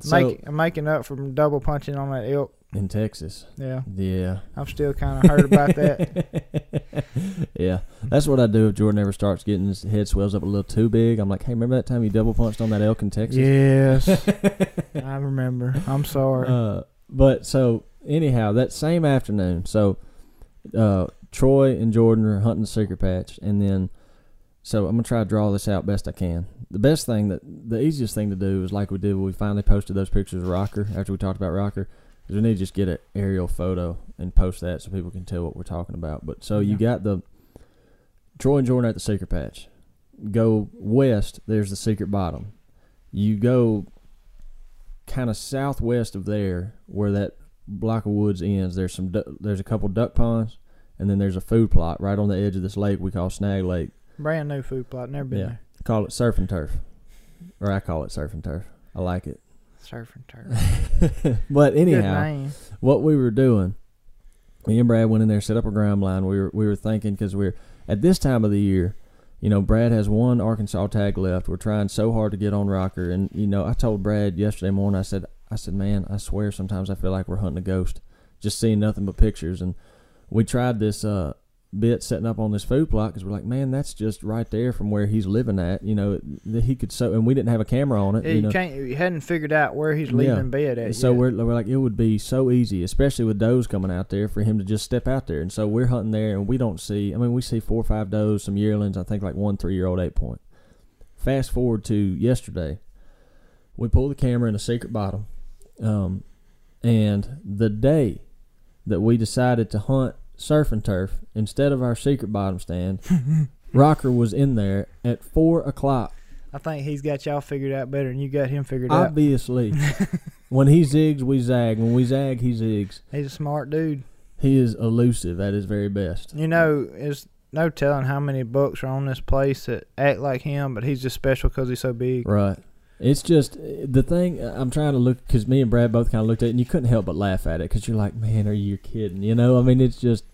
so 0.00 0.20
Make, 0.20 0.40
I'm 0.46 0.56
making 0.56 0.86
up 0.88 1.04
from 1.06 1.34
double 1.34 1.60
punching 1.60 1.96
on 1.96 2.10
that 2.12 2.30
elk. 2.30 2.54
In 2.72 2.88
Texas, 2.88 3.46
Yeah, 3.56 3.82
yeah, 3.96 4.40
I'm 4.56 4.66
still 4.66 4.94
kind 4.94 5.24
of 5.24 5.30
hurt 5.30 5.44
about 5.44 5.74
that. 5.74 7.04
yeah, 7.58 7.80
that's 8.04 8.28
what 8.28 8.38
I 8.38 8.46
do 8.46 8.68
if 8.68 8.76
Jordan 8.76 9.00
ever 9.00 9.12
starts 9.12 9.42
getting 9.42 9.66
his 9.66 9.82
head 9.82 10.06
swells 10.06 10.34
up 10.34 10.42
a 10.42 10.46
little 10.46 10.62
too 10.62 10.88
big. 10.88 11.18
I'm 11.18 11.28
like, 11.28 11.42
hey, 11.42 11.52
remember 11.52 11.76
that 11.76 11.86
time 11.86 12.04
you 12.04 12.10
double 12.10 12.34
punched 12.34 12.60
on 12.60 12.70
that 12.70 12.80
elk 12.82 13.02
in 13.02 13.10
Texas? 13.10 13.38
Yes, 13.38 14.08
I 14.94 15.16
remember. 15.16 15.74
I'm 15.86 16.04
sorry. 16.04 16.48
Uh, 16.48 16.82
but 17.08 17.44
so 17.44 17.84
anyhow, 18.06 18.52
that 18.52 18.72
same 18.72 19.04
afternoon, 19.04 19.66
so 19.66 19.96
uh, 20.76 21.08
Troy 21.32 21.72
and 21.72 21.92
Jordan 21.92 22.24
are 22.24 22.40
hunting 22.40 22.62
the 22.62 22.68
secret 22.68 22.98
patch, 22.98 23.38
and 23.42 23.60
then 23.60 23.90
so 24.62 24.86
I'm 24.86 24.92
gonna 24.92 25.02
try 25.02 25.20
to 25.20 25.24
draw 25.28 25.50
this 25.50 25.66
out 25.68 25.86
best 25.86 26.06
I 26.06 26.12
can. 26.12 26.46
The 26.70 26.78
best 26.78 27.06
thing 27.06 27.28
that 27.28 27.40
the 27.42 27.80
easiest 27.80 28.14
thing 28.14 28.30
to 28.30 28.36
do 28.36 28.62
is 28.62 28.72
like 28.72 28.90
we 28.90 28.98
did 28.98 29.14
when 29.14 29.24
we 29.24 29.32
finally 29.32 29.62
posted 29.62 29.96
those 29.96 30.10
pictures 30.10 30.42
of 30.42 30.48
Rocker 30.48 30.86
after 30.94 31.10
we 31.12 31.18
talked 31.18 31.38
about 31.38 31.50
Rocker. 31.50 31.88
We 32.30 32.40
need 32.40 32.52
to 32.54 32.58
just 32.58 32.74
get 32.74 32.88
an 32.88 32.98
aerial 33.14 33.48
photo 33.48 33.98
and 34.18 34.34
post 34.34 34.60
that 34.60 34.82
so 34.82 34.90
people 34.90 35.10
can 35.10 35.24
tell 35.24 35.42
what 35.44 35.56
we're 35.56 35.62
talking 35.64 35.94
about. 35.94 36.24
But 36.24 36.44
so 36.44 36.60
you 36.60 36.76
got 36.76 37.02
the 37.02 37.22
Troy 38.38 38.58
and 38.58 38.66
Jordan 38.66 38.88
at 38.88 38.94
the 38.94 39.00
secret 39.00 39.28
patch. 39.28 39.68
Go 40.30 40.68
west, 40.74 41.40
there's 41.46 41.70
the 41.70 41.76
secret 41.76 42.10
bottom. 42.10 42.52
You 43.10 43.36
go 43.36 43.86
kind 45.06 45.28
of 45.30 45.36
southwest 45.36 46.14
of 46.14 46.24
there, 46.24 46.74
where 46.86 47.10
that 47.12 47.36
block 47.66 48.06
of 48.06 48.12
woods 48.12 48.42
ends. 48.42 48.76
There's 48.76 48.94
some 48.94 49.08
du- 49.10 49.36
there's 49.40 49.60
a 49.60 49.64
couple 49.64 49.88
duck 49.88 50.14
ponds, 50.14 50.58
and 50.98 51.10
then 51.10 51.18
there's 51.18 51.36
a 51.36 51.40
food 51.40 51.70
plot 51.70 52.00
right 52.00 52.18
on 52.18 52.28
the 52.28 52.36
edge 52.36 52.54
of 52.54 52.62
this 52.62 52.76
lake 52.76 53.00
we 53.00 53.10
call 53.10 53.30
Snag 53.30 53.64
Lake. 53.64 53.90
Brand 54.18 54.48
new 54.48 54.62
food 54.62 54.88
plot. 54.90 55.10
Never 55.10 55.24
been 55.28 55.38
Yeah. 55.38 55.46
there. 55.46 55.60
Call 55.84 56.04
it 56.04 56.12
surf 56.12 56.36
and 56.38 56.48
turf, 56.48 56.76
or 57.58 57.72
I 57.72 57.80
call 57.80 58.04
it 58.04 58.12
surf 58.12 58.32
and 58.34 58.44
turf. 58.44 58.64
I 58.94 59.00
like 59.00 59.26
it. 59.26 59.40
Surf 59.80 60.14
and 60.14 60.28
turf. 60.28 61.38
but 61.50 61.76
anyhow, 61.76 62.46
what 62.80 63.02
we 63.02 63.16
were 63.16 63.30
doing, 63.30 63.74
me 64.66 64.78
and 64.78 64.86
Brad 64.86 65.08
went 65.08 65.22
in 65.22 65.28
there, 65.28 65.40
set 65.40 65.56
up 65.56 65.64
a 65.64 65.70
ground 65.70 66.02
line. 66.02 66.26
We 66.26 66.38
were 66.38 66.50
we 66.52 66.66
were 66.66 66.76
thinking 66.76 67.14
because 67.14 67.34
we're 67.34 67.56
at 67.88 68.02
this 68.02 68.18
time 68.18 68.44
of 68.44 68.50
the 68.50 68.60
year, 68.60 68.94
you 69.40 69.48
know, 69.48 69.62
Brad 69.62 69.90
has 69.90 70.08
one 70.08 70.40
Arkansas 70.40 70.88
tag 70.88 71.16
left. 71.16 71.48
We're 71.48 71.56
trying 71.56 71.88
so 71.88 72.12
hard 72.12 72.32
to 72.32 72.38
get 72.38 72.52
on 72.52 72.68
Rocker, 72.68 73.10
and 73.10 73.30
you 73.32 73.46
know, 73.46 73.66
I 73.66 73.72
told 73.72 74.02
Brad 74.02 74.38
yesterday 74.38 74.70
morning. 74.70 74.98
I 74.98 75.02
said, 75.02 75.24
I 75.50 75.56
said, 75.56 75.74
man, 75.74 76.06
I 76.10 76.18
swear 76.18 76.52
sometimes 76.52 76.90
I 76.90 76.94
feel 76.94 77.10
like 77.10 77.26
we're 77.26 77.36
hunting 77.36 77.58
a 77.58 77.62
ghost, 77.62 78.00
just 78.38 78.58
seeing 78.60 78.78
nothing 78.80 79.06
but 79.06 79.16
pictures. 79.16 79.62
And 79.62 79.74
we 80.28 80.44
tried 80.44 80.78
this 80.78 81.04
uh, 81.04 81.32
bit 81.78 82.02
setting 82.02 82.26
up 82.26 82.40
on 82.40 82.50
this 82.50 82.64
food 82.64 82.90
plot 82.90 83.10
because 83.10 83.24
we're 83.24 83.30
like, 83.30 83.44
man, 83.44 83.70
that's 83.70 83.94
just 83.94 84.24
right 84.24 84.50
there 84.50 84.72
from 84.72 84.90
where 84.90 85.06
he's 85.06 85.26
living 85.26 85.60
at. 85.60 85.84
You 85.84 85.94
know, 85.94 86.20
that 86.46 86.64
he 86.64 86.74
could 86.74 86.90
so, 86.90 87.12
and 87.12 87.24
we 87.24 87.32
didn't 87.32 87.48
have 87.50 87.60
a 87.60 87.64
camera 87.64 88.04
on 88.04 88.16
it. 88.16 88.24
Yeah, 88.24 88.32
you 88.32 88.42
know, 88.42 88.50
can't. 88.50 88.74
You 88.74 88.96
hadn't 88.96 89.20
figured 89.20 89.52
out 89.52 89.76
where 89.76 89.94
he's 89.94 90.10
Yeah. 90.10 90.16
leaving 90.16 90.50
bed 90.50 90.78
at. 90.78 90.96
so 90.96 91.10
yet. 91.12 91.18
we're, 91.18 91.30
we're 91.44 91.54
like, 91.54 91.68
it 91.68 91.76
would 91.76 91.96
be 91.96 92.18
so 92.18 92.50
easy, 92.50 92.82
especially 92.82 93.24
with 93.24 93.38
does 93.38 93.68
coming 93.68 93.90
out 93.92 94.08
there, 94.08 94.26
for 94.26 94.42
him 94.42 94.58
to 94.58 94.64
just 94.64 94.84
step 94.84 95.06
out 95.06 95.28
there. 95.28 95.40
And 95.40 95.52
so 95.52 95.68
we're 95.68 95.86
hunting 95.86 96.10
there, 96.10 96.32
and 96.36 96.48
we 96.48 96.58
don't 96.58 96.80
see. 96.80 97.14
I 97.14 97.18
mean, 97.18 97.32
we 97.32 97.42
see 97.42 97.60
four 97.60 97.80
or 97.80 97.84
five 97.84 98.10
does, 98.10 98.42
some 98.42 98.56
yearlings. 98.56 98.96
I 98.96 99.04
think 99.04 99.22
like 99.22 99.34
one 99.36 99.56
three 99.56 99.74
year 99.74 99.86
old 99.86 100.00
eight 100.00 100.14
point. 100.16 100.40
Fast 101.16 101.52
forward 101.52 101.84
to 101.84 101.94
yesterday, 101.94 102.78
we 103.76 103.88
pull 103.88 104.08
the 104.08 104.14
camera 104.16 104.48
in 104.48 104.54
a 104.54 104.58
secret 104.60 104.92
bottom, 104.92 105.26
um, 105.80 106.24
and 106.82 107.38
the 107.44 107.68
day 107.70 108.22
that 108.86 109.00
we 109.00 109.16
decided 109.16 109.70
to 109.70 109.78
hunt 109.78 110.16
surf 110.40 110.72
and 110.72 110.84
turf 110.84 111.20
instead 111.34 111.72
of 111.72 111.82
our 111.82 111.94
secret 111.94 112.32
bottom 112.32 112.58
stand, 112.58 113.00
Rocker 113.72 114.10
was 114.10 114.32
in 114.32 114.54
there 114.54 114.88
at 115.04 115.22
four 115.22 115.62
o'clock. 115.62 116.14
I 116.52 116.58
think 116.58 116.84
he's 116.84 117.02
got 117.02 117.24
y'all 117.26 117.40
figured 117.40 117.72
out 117.72 117.90
better 117.90 118.08
than 118.08 118.18
you 118.18 118.28
got 118.28 118.50
him 118.50 118.64
figured 118.64 118.90
out. 118.90 119.06
Obviously, 119.06 119.72
when 120.48 120.66
he 120.66 120.82
zigs, 120.82 121.22
we 121.22 121.40
zag. 121.40 121.78
When 121.78 121.92
we 121.92 122.04
zag, 122.04 122.40
he 122.40 122.52
zigs. 122.52 123.00
He's 123.12 123.26
a 123.26 123.30
smart 123.30 123.70
dude. 123.70 124.02
He 124.38 124.56
is 124.56 124.74
elusive 124.74 125.38
at 125.38 125.54
his 125.54 125.66
very 125.66 125.88
best. 125.88 126.34
You 126.34 126.48
know, 126.48 126.84
there's 126.84 127.28
no 127.52 127.68
telling 127.68 128.06
how 128.06 128.18
many 128.18 128.42
bucks 128.42 128.82
are 128.82 128.88
on 128.88 129.06
this 129.06 129.20
place 129.20 129.66
that 129.66 129.86
act 129.96 130.18
like 130.18 130.42
him, 130.42 130.74
but 130.74 130.82
he's 130.82 131.02
just 131.02 131.14
special 131.14 131.50
because 131.50 131.68
he's 131.68 131.80
so 131.80 131.92
big. 131.92 132.26
Right. 132.26 132.58
It's 132.98 133.22
just 133.22 133.54
the 133.54 134.02
thing. 134.02 134.40
I'm 134.40 134.70
trying 134.70 134.92
to 134.92 134.98
look 134.98 135.26
because 135.26 135.46
me 135.46 135.62
and 135.62 135.70
Brad 135.70 135.90
both 135.90 136.10
kind 136.10 136.20
of 136.20 136.26
looked 136.26 136.42
at 136.42 136.46
it, 136.46 136.50
and 136.50 136.58
you 136.58 136.66
couldn't 136.66 136.88
help 136.88 137.06
but 137.06 137.16
laugh 137.16 137.46
at 137.46 137.60
it 137.60 137.70
because 137.70 137.88
you're 137.88 137.96
like, 137.96 138.14
"Man, 138.14 138.46
are 138.46 138.52
you 138.52 138.76
kidding?" 138.76 139.22
You 139.22 139.34
know. 139.34 139.58
I 139.58 139.62
mean, 139.62 139.80
it's 139.80 139.96
just 139.96 140.24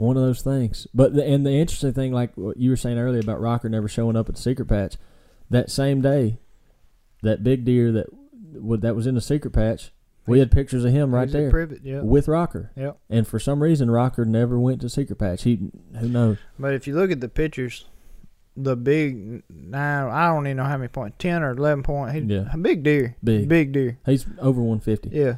one 0.00 0.16
of 0.16 0.22
those 0.22 0.42
things. 0.42 0.86
But 0.94 1.14
the, 1.14 1.24
and 1.24 1.44
the 1.46 1.52
interesting 1.52 1.92
thing, 1.92 2.12
like 2.12 2.36
what 2.36 2.56
you 2.56 2.70
were 2.70 2.76
saying 2.76 2.98
earlier 2.98 3.20
about 3.20 3.40
Rocker 3.40 3.68
never 3.68 3.88
showing 3.88 4.16
up 4.16 4.28
at 4.28 4.34
the 4.36 4.40
secret 4.40 4.66
patch, 4.66 4.96
that 5.50 5.70
same 5.70 6.00
day, 6.00 6.38
that 7.22 7.42
big 7.44 7.64
deer 7.64 7.92
that 7.92 8.06
would 8.54 8.80
that 8.82 8.96
was 8.96 9.06
in 9.06 9.14
the 9.14 9.20
secret 9.20 9.52
patch, 9.52 9.92
we 10.26 10.38
had 10.38 10.50
pictures 10.50 10.84
of 10.84 10.92
him 10.92 11.14
right 11.14 11.30
there 11.30 11.50
Privet, 11.50 11.80
yeah. 11.82 12.00
with 12.00 12.28
Rocker. 12.28 12.70
Yep. 12.76 12.98
And 13.08 13.26
for 13.26 13.38
some 13.38 13.62
reason, 13.62 13.90
Rocker 13.90 14.24
never 14.24 14.58
went 14.58 14.80
to 14.82 14.88
secret 14.88 15.16
patch. 15.18 15.42
He, 15.42 15.70
who 15.98 16.08
knows? 16.08 16.38
But 16.58 16.74
if 16.74 16.86
you 16.86 16.94
look 16.94 17.10
at 17.10 17.20
the 17.20 17.28
pictures, 17.28 17.86
the 18.56 18.76
big 18.76 19.42
nine, 19.48 20.08
I 20.10 20.28
don't 20.28 20.46
even 20.46 20.56
know 20.58 20.64
how 20.64 20.76
many 20.76 20.88
point, 20.88 21.18
ten 21.18 21.42
or 21.42 21.50
eleven 21.52 21.82
point. 21.82 22.14
He's 22.14 22.24
Yeah. 22.24 22.48
a 22.52 22.58
big 22.58 22.82
deer, 22.82 23.16
Big. 23.22 23.48
big 23.48 23.72
deer. 23.72 23.98
He's 24.06 24.26
over 24.40 24.60
150. 24.62 25.10
Yeah, 25.16 25.36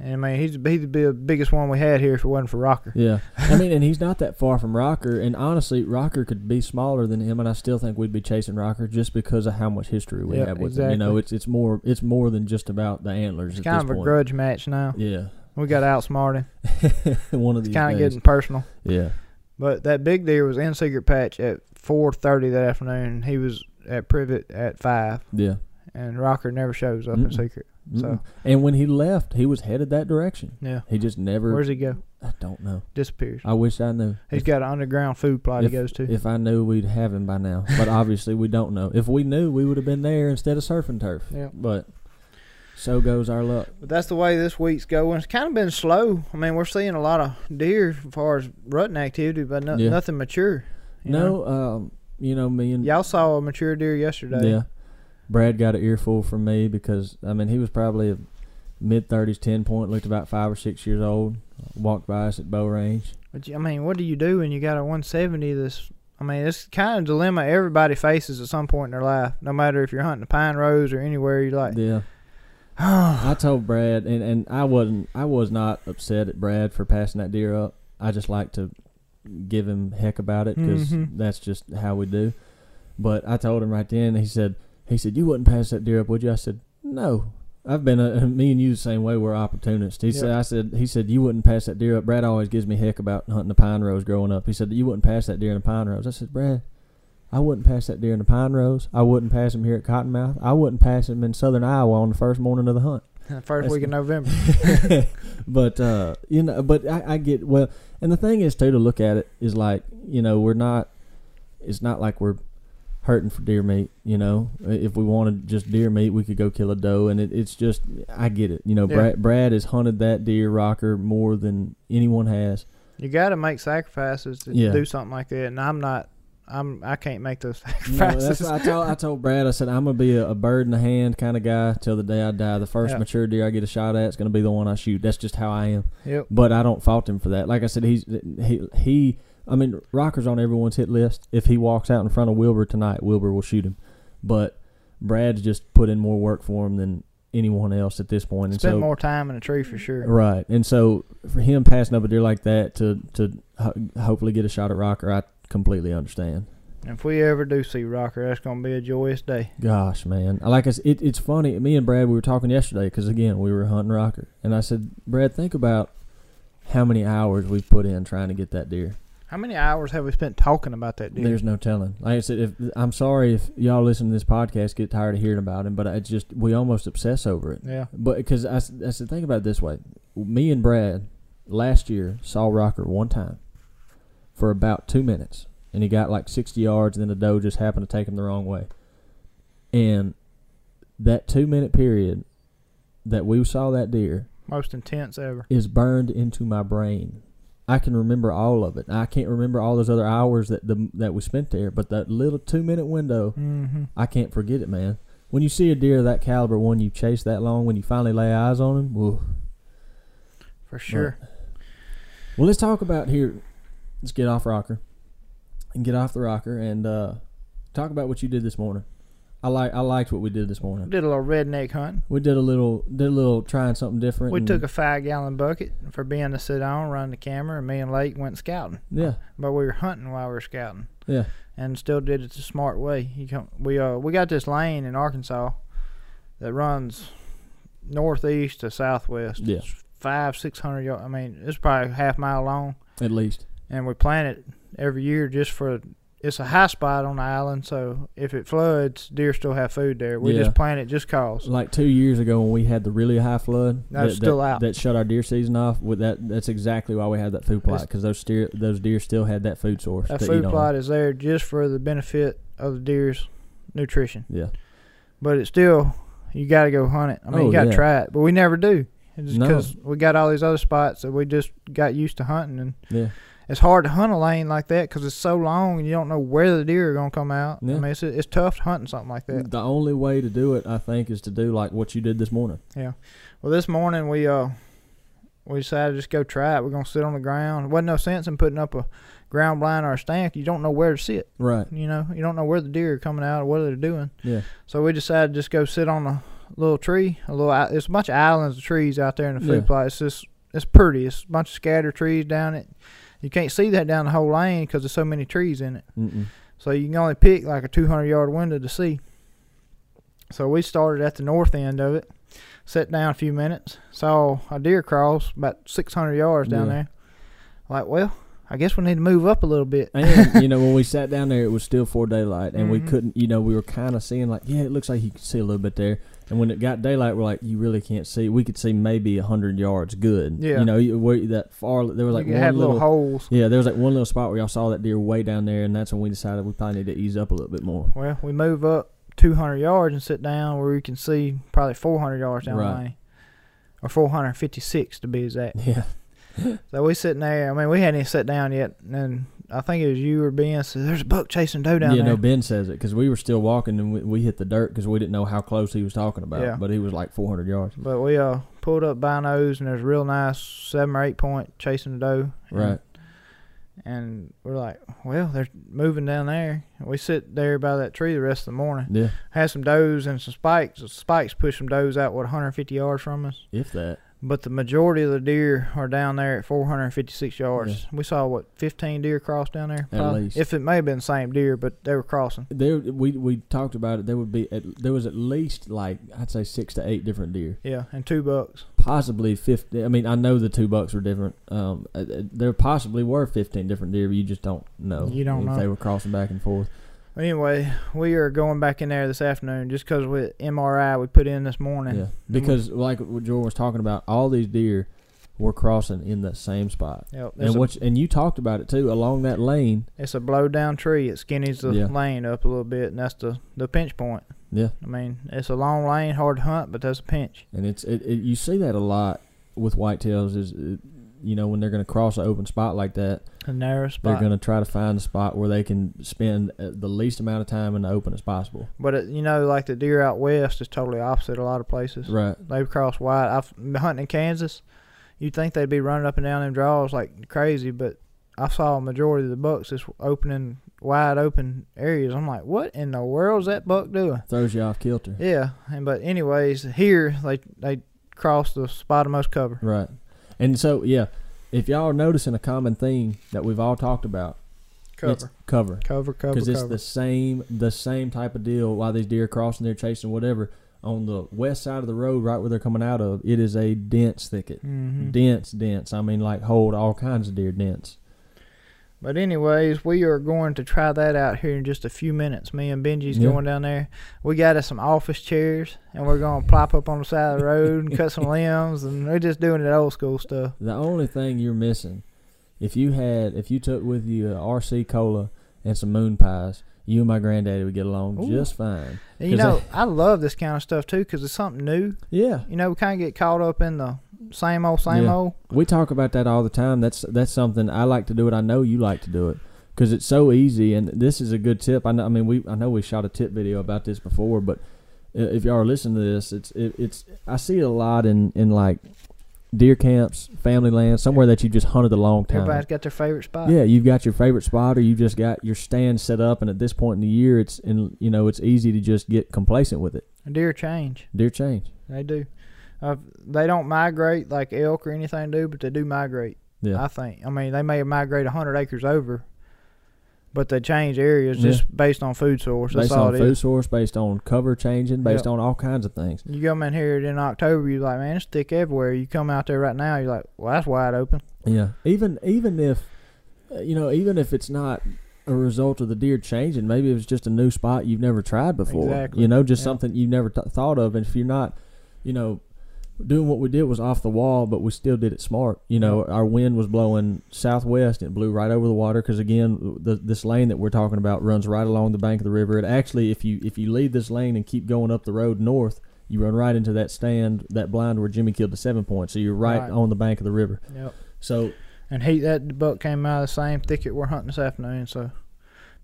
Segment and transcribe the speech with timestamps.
[0.00, 2.50] and I mean he's he'd be the biggest one we had here if it wasn't
[2.50, 2.92] for Rocker.
[2.94, 5.20] Yeah, I mean, and he's not that far from Rocker.
[5.20, 8.54] And honestly, Rocker could be smaller than him, and I still think we'd be chasing
[8.56, 10.90] Rocker just because of how much history we Yeah, have with him.
[10.90, 13.54] You know, it's it's more it's more than just about the antlers.
[13.58, 14.04] It's kind of a point.
[14.04, 14.94] grudge match now.
[14.96, 17.16] Yeah, We got to outsmart him.
[17.40, 18.64] one of It's these kind of getting personal.
[18.84, 19.10] Yeah,
[19.58, 23.22] But that big deer was in secret patch at four thirty that afternoon.
[23.22, 25.54] He was at privet at five, yeah.
[25.94, 27.36] and Rocker never shows up in Mm-mm.
[27.36, 27.66] secret.
[27.96, 30.56] So and when he left, he was headed that direction.
[30.60, 31.52] yeah, He just never.
[31.54, 31.96] where's he go?
[32.22, 32.82] I don't know.
[32.94, 33.42] Disappears.
[33.44, 34.16] I wish I knew.
[34.30, 36.02] He's If- got an underground food plot he goes to.
[36.10, 37.64] If I knew, we'd have him by now.
[37.78, 38.90] But obviously, we don't know.
[38.92, 41.22] If we knew, we would have been there instead of surfing turf.
[41.32, 41.48] Yeah.
[41.54, 41.86] But
[42.74, 43.68] So goes our luck.
[43.80, 45.18] But that's the way this week's going.
[45.18, 46.24] It's kind of been slow.
[46.32, 49.76] I mean, we're seeing a lot of deer as far as rutting activity, but no,
[49.76, 49.90] Yeah.
[49.90, 50.64] nothing mature.
[51.04, 51.44] you know?
[51.44, 54.50] No, um, you know me and Y'all saw a mature deer yesterday.
[54.50, 54.62] Yeah.
[55.30, 58.18] Brad got an earful from me because I mean he was probably a
[58.80, 61.36] mid thirties, ten point, looked about five or six years old.
[61.74, 63.14] Walked by us at bow range.
[63.32, 66.46] But I mean, what do you do when you got a 170 This I mean,
[66.46, 69.92] it's kind of dilemma everybody faces at some point in their life, no matter if
[69.92, 71.74] you're hunting the Pine Rose or anywhere you like.
[71.76, 72.00] Yeah.
[72.78, 77.20] I told Brad and, and I wasn't I was not upset at Brad for passing
[77.20, 77.74] that deer up.
[78.00, 78.70] I just like to
[79.48, 81.18] give him heck about it because Mhm.
[81.18, 82.32] that's just how we do.
[82.98, 84.14] But I told him right then.
[84.14, 84.54] He said
[84.88, 86.32] he said you wouldn't pass that deer up, would you?
[86.32, 87.32] I said no.
[87.66, 89.16] I've been a, me and you the same way.
[89.16, 90.02] We're opportunists.
[90.02, 92.04] He said I said he said you wouldn't pass that deer up.
[92.04, 94.46] Brad always gives me heck about hunting the pine rose growing up.
[94.46, 96.06] He said that you wouldn't pass that deer in the pine rose.
[96.06, 96.62] I said Brad.
[97.30, 98.88] I wouldn't pass that deer in the pine rose.
[98.92, 100.38] I wouldn't pass him here at Cottonmouth.
[100.42, 103.02] I wouldn't pass him in southern Iowa on the first morning of the hunt.
[103.44, 104.30] First That's- week of November.
[105.46, 107.68] but uh, you know, but I, I get well,
[108.00, 110.88] and the thing is too to look at it is like you know we're not.
[111.60, 112.36] It's not like we're
[113.08, 113.90] hurting for deer meat.
[114.04, 117.18] You know, if we wanted just deer meat, we could go kill a doe, and
[117.18, 118.62] it, it's just I get it.
[118.64, 118.94] You know, Yeah.
[118.96, 122.66] Brad, Brad has hunted that deer rocker more than anyone has.
[122.98, 124.70] You got to make sacrifices to Yeah.
[124.72, 126.08] do something like that, and I'm not.
[126.50, 126.82] I'm.
[126.82, 128.40] I can't make those You know, that's sacrifices.
[128.46, 129.46] what I told I told Brad.
[129.46, 131.94] I said I'm gonna be a, a bird in the hand kind of guy till
[131.96, 132.56] the day I die.
[132.58, 134.74] The first mature deer I get a shot at is gonna be the one I
[134.74, 135.02] shoot.
[135.02, 135.84] That's just how I am.
[136.06, 136.26] yep.
[136.30, 137.48] But I don't fault him for that.
[137.48, 138.04] Like I said, he's
[138.42, 139.18] he he.
[139.48, 141.28] I mean, Rocker's on everyone's hit list.
[141.32, 143.76] If he walks out in front of Wilbur tonight, Wilbur will shoot him.
[144.22, 144.60] But
[145.00, 148.52] Brad's just put in more work for him than anyone else at this point.
[148.52, 150.06] And Spent so, more time in a tree for sure.
[150.06, 154.32] right, and so for him passing up a deer like that to to ho- hopefully
[154.32, 156.46] get a shot at Rocker, I completely understand.
[156.86, 159.52] If we ever do see Rocker, that's gonna be a joyous day.
[159.60, 161.58] Gosh, man, I like I said, it, it's funny.
[161.58, 164.60] Me and Brad, we were talking yesterday because again, we were hunting Rocker, and I
[164.60, 165.90] said, Brad, think about
[166.70, 168.96] how many hours we've put in trying to get that deer.
[169.28, 171.24] How many hours have we spent talking about that deer?
[171.24, 171.96] There's no telling.
[172.00, 175.20] Like I said, if I'm sorry if y'all listen to this podcast get tired of
[175.20, 177.60] hearing about him, but it's just we almost obsess over it.
[177.64, 177.86] yeah.
[177.92, 179.78] But because I said, think about it this way:
[180.16, 181.06] me and Brad
[181.46, 183.38] last year saw Rocker one time
[184.34, 187.58] for about two minutes, and he got like 60 yards, and then the doe just
[187.58, 188.66] happened to take him the wrong way.
[189.74, 190.14] And
[190.98, 192.24] that two minute period
[193.04, 195.46] that we saw that deer Most intense ever.
[195.50, 197.22] is burned into my brain.
[197.70, 198.86] I can remember all of it.
[198.88, 202.10] I can't remember all those other hours that the that we spent there, but that
[202.10, 203.84] little two minute window, Mm-hmm.
[203.96, 204.98] I can't forget it, man.
[205.28, 207.82] When you see a deer of that caliber, one you chase that long, when you
[207.82, 209.20] finally lay eyes on him, woo.
[210.64, 211.18] For sure.
[212.38, 213.42] Well, let's talk about here.
[214.00, 214.80] Let's get off rocker,
[215.74, 217.14] and get off the rocker, and uh,
[217.74, 218.84] talk about what you did this morning.
[219.42, 220.90] I like I liked what we did this morning.
[220.90, 222.02] Did a little redneck hunting.
[222.08, 224.32] We did a little did a little trying something different.
[224.32, 227.66] We took a five gallon bucket for Ben to sit on, run the camera, and
[227.66, 228.80] me and Lake went scouting.
[228.90, 230.88] yeah But we were hunting while we were scouting.
[231.06, 231.24] yeah
[231.56, 233.10] and still did it the smart way.
[233.16, 235.50] You come, we uh we got this lane in Arkansas
[236.40, 237.10] that runs
[237.88, 239.40] northeast to southwest.
[239.40, 239.58] Yeah.
[239.58, 241.02] It's five six hundred yards.
[241.04, 244.44] I mean, it's probably half mile long, at least and we plant it
[244.78, 245.80] every year just for.
[246.28, 249.98] It's a high spot on the island, so if it floods, deer still have food
[249.98, 250.20] there.
[250.20, 250.44] We Yeah.
[250.44, 251.48] just plant it just cause.
[251.48, 254.44] like two years ago when we had the really high flood That's that, still that,
[254.44, 254.60] out.
[254.60, 257.64] that shut our deer season off with that that's exactly why we had that food
[257.64, 260.86] plot because those deer those deer still had that food source That food plot is
[260.88, 263.28] there just for the benefit of the deer's
[263.74, 264.24] nutrition.
[264.28, 264.48] yeah
[265.22, 265.94] But it's still,
[266.32, 267.20] you got to go hunt it.
[267.26, 267.74] I mean, Oh, you got to yeah.
[267.76, 268.86] try it, but we never do.
[269.16, 269.46] It's No.
[269.48, 272.74] because we got all these other spots that we just got used to hunting, and
[272.90, 273.08] yeah
[273.48, 276.08] it's hard to hunt a lane like that because it's so long and you don't
[276.08, 277.58] know where the deer are gonna come out.
[277.62, 277.76] Yeah.
[277.76, 279.50] I mean, it's it's tough hunting something like that.
[279.50, 282.18] the only way to do it I think is to do like what you did
[282.18, 282.92] this morning Yeah.
[283.42, 284.48] Well, this morning we uh
[285.44, 286.62] we decided to just go try it.
[286.64, 287.66] We're gonna sit on the ground.
[287.66, 288.84] It wasn't no sense in putting up a
[289.30, 290.36] ground blind or a stand.
[290.36, 291.28] You don't know where to sit.
[291.38, 293.76] right You know, you don't know where the deer are coming out or what they're
[293.76, 294.10] doing.
[294.22, 296.22] yeah So we decided to just go sit on a
[296.56, 297.52] little tree, a little.
[297.74, 299.66] It's a bunch of islands of trees out there in the food Yeah.
[299.66, 299.86] plot.
[299.86, 301.06] It's just it's pretty.
[301.06, 302.68] It's a bunch of scattered trees down it.
[303.20, 305.84] You can't see that down the whole lane because there's so many trees in it.
[305.98, 306.26] Mm-mm.
[306.58, 309.00] So you can only pick like a 200 yard window to see.
[310.30, 312.08] So we started at the north end of it,
[312.64, 316.72] sat down a few minutes, saw a deer cross about 600 yards down Yeah.
[316.72, 316.88] there.
[317.68, 318.12] Like, well,
[318.50, 319.90] I guess we need to move up a little bit.
[319.94, 322.80] and you know when we sat down there it was still for daylight and we
[322.80, 322.88] Mhm.
[322.88, 325.18] couldn't you know we were kind of seeing like yeah it looks like you can
[325.20, 325.98] see a little bit there
[326.30, 329.18] and when it got daylight we're like you really can't see we could see maybe
[329.18, 330.58] a hundred yards good Yeah.
[330.60, 333.28] you know you- where that far there was like you one had little, little holes.
[333.30, 335.64] yeah there was like one little spot where y'all saw that deer way down there
[335.64, 337.90] and that's when we decided we probably need to ease up a little bit more
[337.94, 342.18] Well, we move up 200 yards and sit down where you can see probably 400
[342.18, 342.72] yards down Right.
[342.76, 342.94] the lane,
[343.82, 345.56] or 456 to be exact.
[345.66, 345.82] Yeah.
[346.70, 347.50] So we sitting there.
[347.50, 350.22] I mean, we hadn't even sat down yet, and then I think it was you
[350.22, 352.68] or Ben said, "There's a buck chasing doe down yeah, there." Yeah, no, Ben says
[352.68, 355.12] it because we were still walking and we, we hit the dirt because we didn't
[355.12, 356.42] know how close he was talking about.
[356.42, 356.56] Yeah.
[356.56, 357.74] But he was like 400 yards.
[357.76, 361.58] But we uh pulled up binos and there's a real nice seven or eight point
[361.58, 362.32] chasing the doe.
[362.50, 362.80] And- Right.
[363.84, 366.64] And we're like, well, they're moving down there.
[366.78, 368.88] And we sit there by that tree the rest of the morning.
[368.90, 369.10] Yeah.
[369.30, 370.80] Had some does and some spikes.
[370.80, 373.46] The spikes push some does out what 150 yards from us.
[373.52, 373.98] If that.
[374.20, 377.86] But the majority of the deer are down there at 456 yards.
[377.92, 379.88] We saw what 15 deer cross down there.
[379.92, 380.36] At least.
[380.36, 382.46] If it may have been the same deer, but they were crossing.
[382.50, 384.06] There, we we talked about it.
[384.06, 387.32] There would be at, there was at least like I'd say six to eight different
[387.32, 388.64] deer, Yeah, and two bucks.
[388.76, 389.84] possibly fifty.
[389.84, 391.36] I mean, I know the two bucks were different.
[391.48, 395.06] Um, uh, uh, there possibly were fifteen different deer, but you just don't know.
[395.06, 395.56] You don't if know.
[395.56, 396.68] they were crossing back and forth.
[397.18, 401.26] Anyway, we are going back in there this afternoon just because with MRI we put
[401.26, 401.96] in this morning.
[401.98, 404.86] Yeah, because like what Jordan was talking about, all these deer
[405.36, 407.06] were crossing in the same spot.
[407.12, 409.86] Yep, And what and you talked about it too along that lane.
[409.98, 411.08] it's a blow down tree.
[411.08, 411.86] It skinnies the Yeah.
[411.86, 414.22] lane up a little bit, and that's the, the pinch point.
[414.52, 417.46] Yeah, I mean, it's a long lane, hard to hunt, but that's a pinch.
[417.52, 419.20] and it's it, it you see that a lot
[419.56, 420.76] with whitetails is uh,
[421.22, 424.02] you know when they're going to cross an open spot like that, A narrow spot,
[424.12, 427.20] they're going to try to find a spot where they can spend uh, the least
[427.20, 428.68] amount of time in the open as possible.
[428.78, 431.68] but it, you know, like the deer out west is totally opposite a lot of
[431.68, 432.08] places.
[432.08, 432.36] Right.
[432.48, 433.28] they've crossed wide.
[433.28, 434.62] I've been hunting in Kansas.
[435.18, 437.96] You'd think they'd be running up and down them draws like crazy, but
[438.36, 442.14] I saw a majority of the bucks just opening wide open areas.
[442.14, 444.22] I'm like, what in the world's that buck doing?
[444.28, 445.16] Throws you off kilter.
[445.18, 447.80] Yeah, and but anyways, here they they
[448.14, 449.58] cross the spot of most cover.
[449.60, 449.88] Right.
[450.38, 451.06] And so yeah,
[451.52, 454.36] if y'all are noticing a common theme that we've all talked about,
[455.00, 455.80] it's Cover, cover.
[455.84, 459.28] cover, cover, because it's the same the same type of deal while these deer are
[459.28, 460.50] crossing they're chasing whatever.
[460.82, 463.56] On the west side of the road right where they're coming out of it is
[463.56, 464.60] a dense thicket.
[464.60, 465.92] Hmm dense dense.
[465.92, 467.96] I mean like hold all kinds of deer dense
[469.00, 472.52] But anyways, we are going to try that out here in just a few minutes.
[472.52, 473.88] Me and Benji's going down there.
[474.24, 477.34] We got us some office chairs, and we're going to plop up on the side
[477.34, 480.54] of the road and cut some limbs, and we're just doing it old school stuff.
[480.60, 482.02] the only thing you're missing
[482.58, 485.30] if you had if you took with you a rc cola
[485.64, 488.28] and some moon pies you and my granddaddy would get along Ooh.
[488.28, 491.64] just fine And you know, I love this kind of stuff too because it's something
[491.64, 491.94] new.
[492.10, 493.98] yeah You know, we kind of get caught up in the
[494.30, 495.14] same old, same Yeah.
[495.14, 495.32] old.
[495.50, 496.80] We talk about that all the time.
[496.80, 498.34] That's that's something I like to do it.
[498.34, 499.38] I know you like to do it
[499.74, 500.74] because it's so easy.
[500.74, 501.86] And this is a good tip.
[501.86, 502.04] I know.
[502.04, 504.58] I mean, we I know we shot a tip video about this before, but
[505.18, 508.06] uh, if y'all are listening to this, it's it, it's I see it a lot
[508.06, 508.78] in in like
[509.56, 512.42] deer camps, family land, somewhere that you just hunted a long time.
[512.42, 513.48] Everybody's got their favorite spot.
[513.48, 516.50] Yeah, you've got your favorite spot, or you just got your stand set up, and
[516.50, 519.32] at this point in the year, it's and you know it's easy to just get
[519.32, 520.06] complacent with it.
[520.30, 521.08] Deer change.
[521.16, 521.64] Deer change.
[521.88, 522.26] They do.
[522.80, 526.38] Uh, they don't migrate like elk or anything do, but they do migrate.
[526.62, 527.24] Yeah, I think.
[527.26, 529.24] I mean, they may migrate hundred acres over,
[530.34, 531.50] but they change areas Yeah.
[531.50, 532.74] just based on food source.
[532.74, 533.38] That's based all on food is.
[533.38, 535.32] source, based on cover changing, based Yep.
[535.34, 536.22] on all kinds of things.
[536.26, 538.92] You come in here in October, you're like, man, it's thick everywhere.
[538.92, 541.20] You come out there right now, you're like, well, that's wide open.
[541.44, 542.82] Yeah, even even if
[543.62, 544.82] you know, even if it's not
[545.26, 548.22] a result of the deer changing, maybe it was just a new spot you've never
[548.22, 548.84] tried before.
[548.84, 549.22] Exactly.
[549.22, 549.64] You know, just Yeah.
[549.64, 550.94] something you've never th- thought of.
[550.94, 551.56] And if you're not,
[552.02, 552.40] you know,
[553.04, 555.60] doing what we did was off the wall, but we still did it smart.
[555.68, 559.18] You know, our wind was blowing southwest and it blew right over the water because
[559.18, 562.30] again, the, this lane that we're talking about runs right along the bank of the
[562.30, 562.58] river.
[562.58, 565.40] It actually, if you if you leave this lane and keep going up the road
[565.40, 565.80] north.
[566.10, 569.10] You run right into that stand, that blind where Jimmy killed the seven point.
[569.10, 569.70] So you're right, Right.
[569.70, 570.58] on the bank of the river.
[570.74, 570.94] Yep.
[571.20, 571.52] So
[571.90, 575.10] And he that buck came out of the same thicket we're hunting this afternoon, so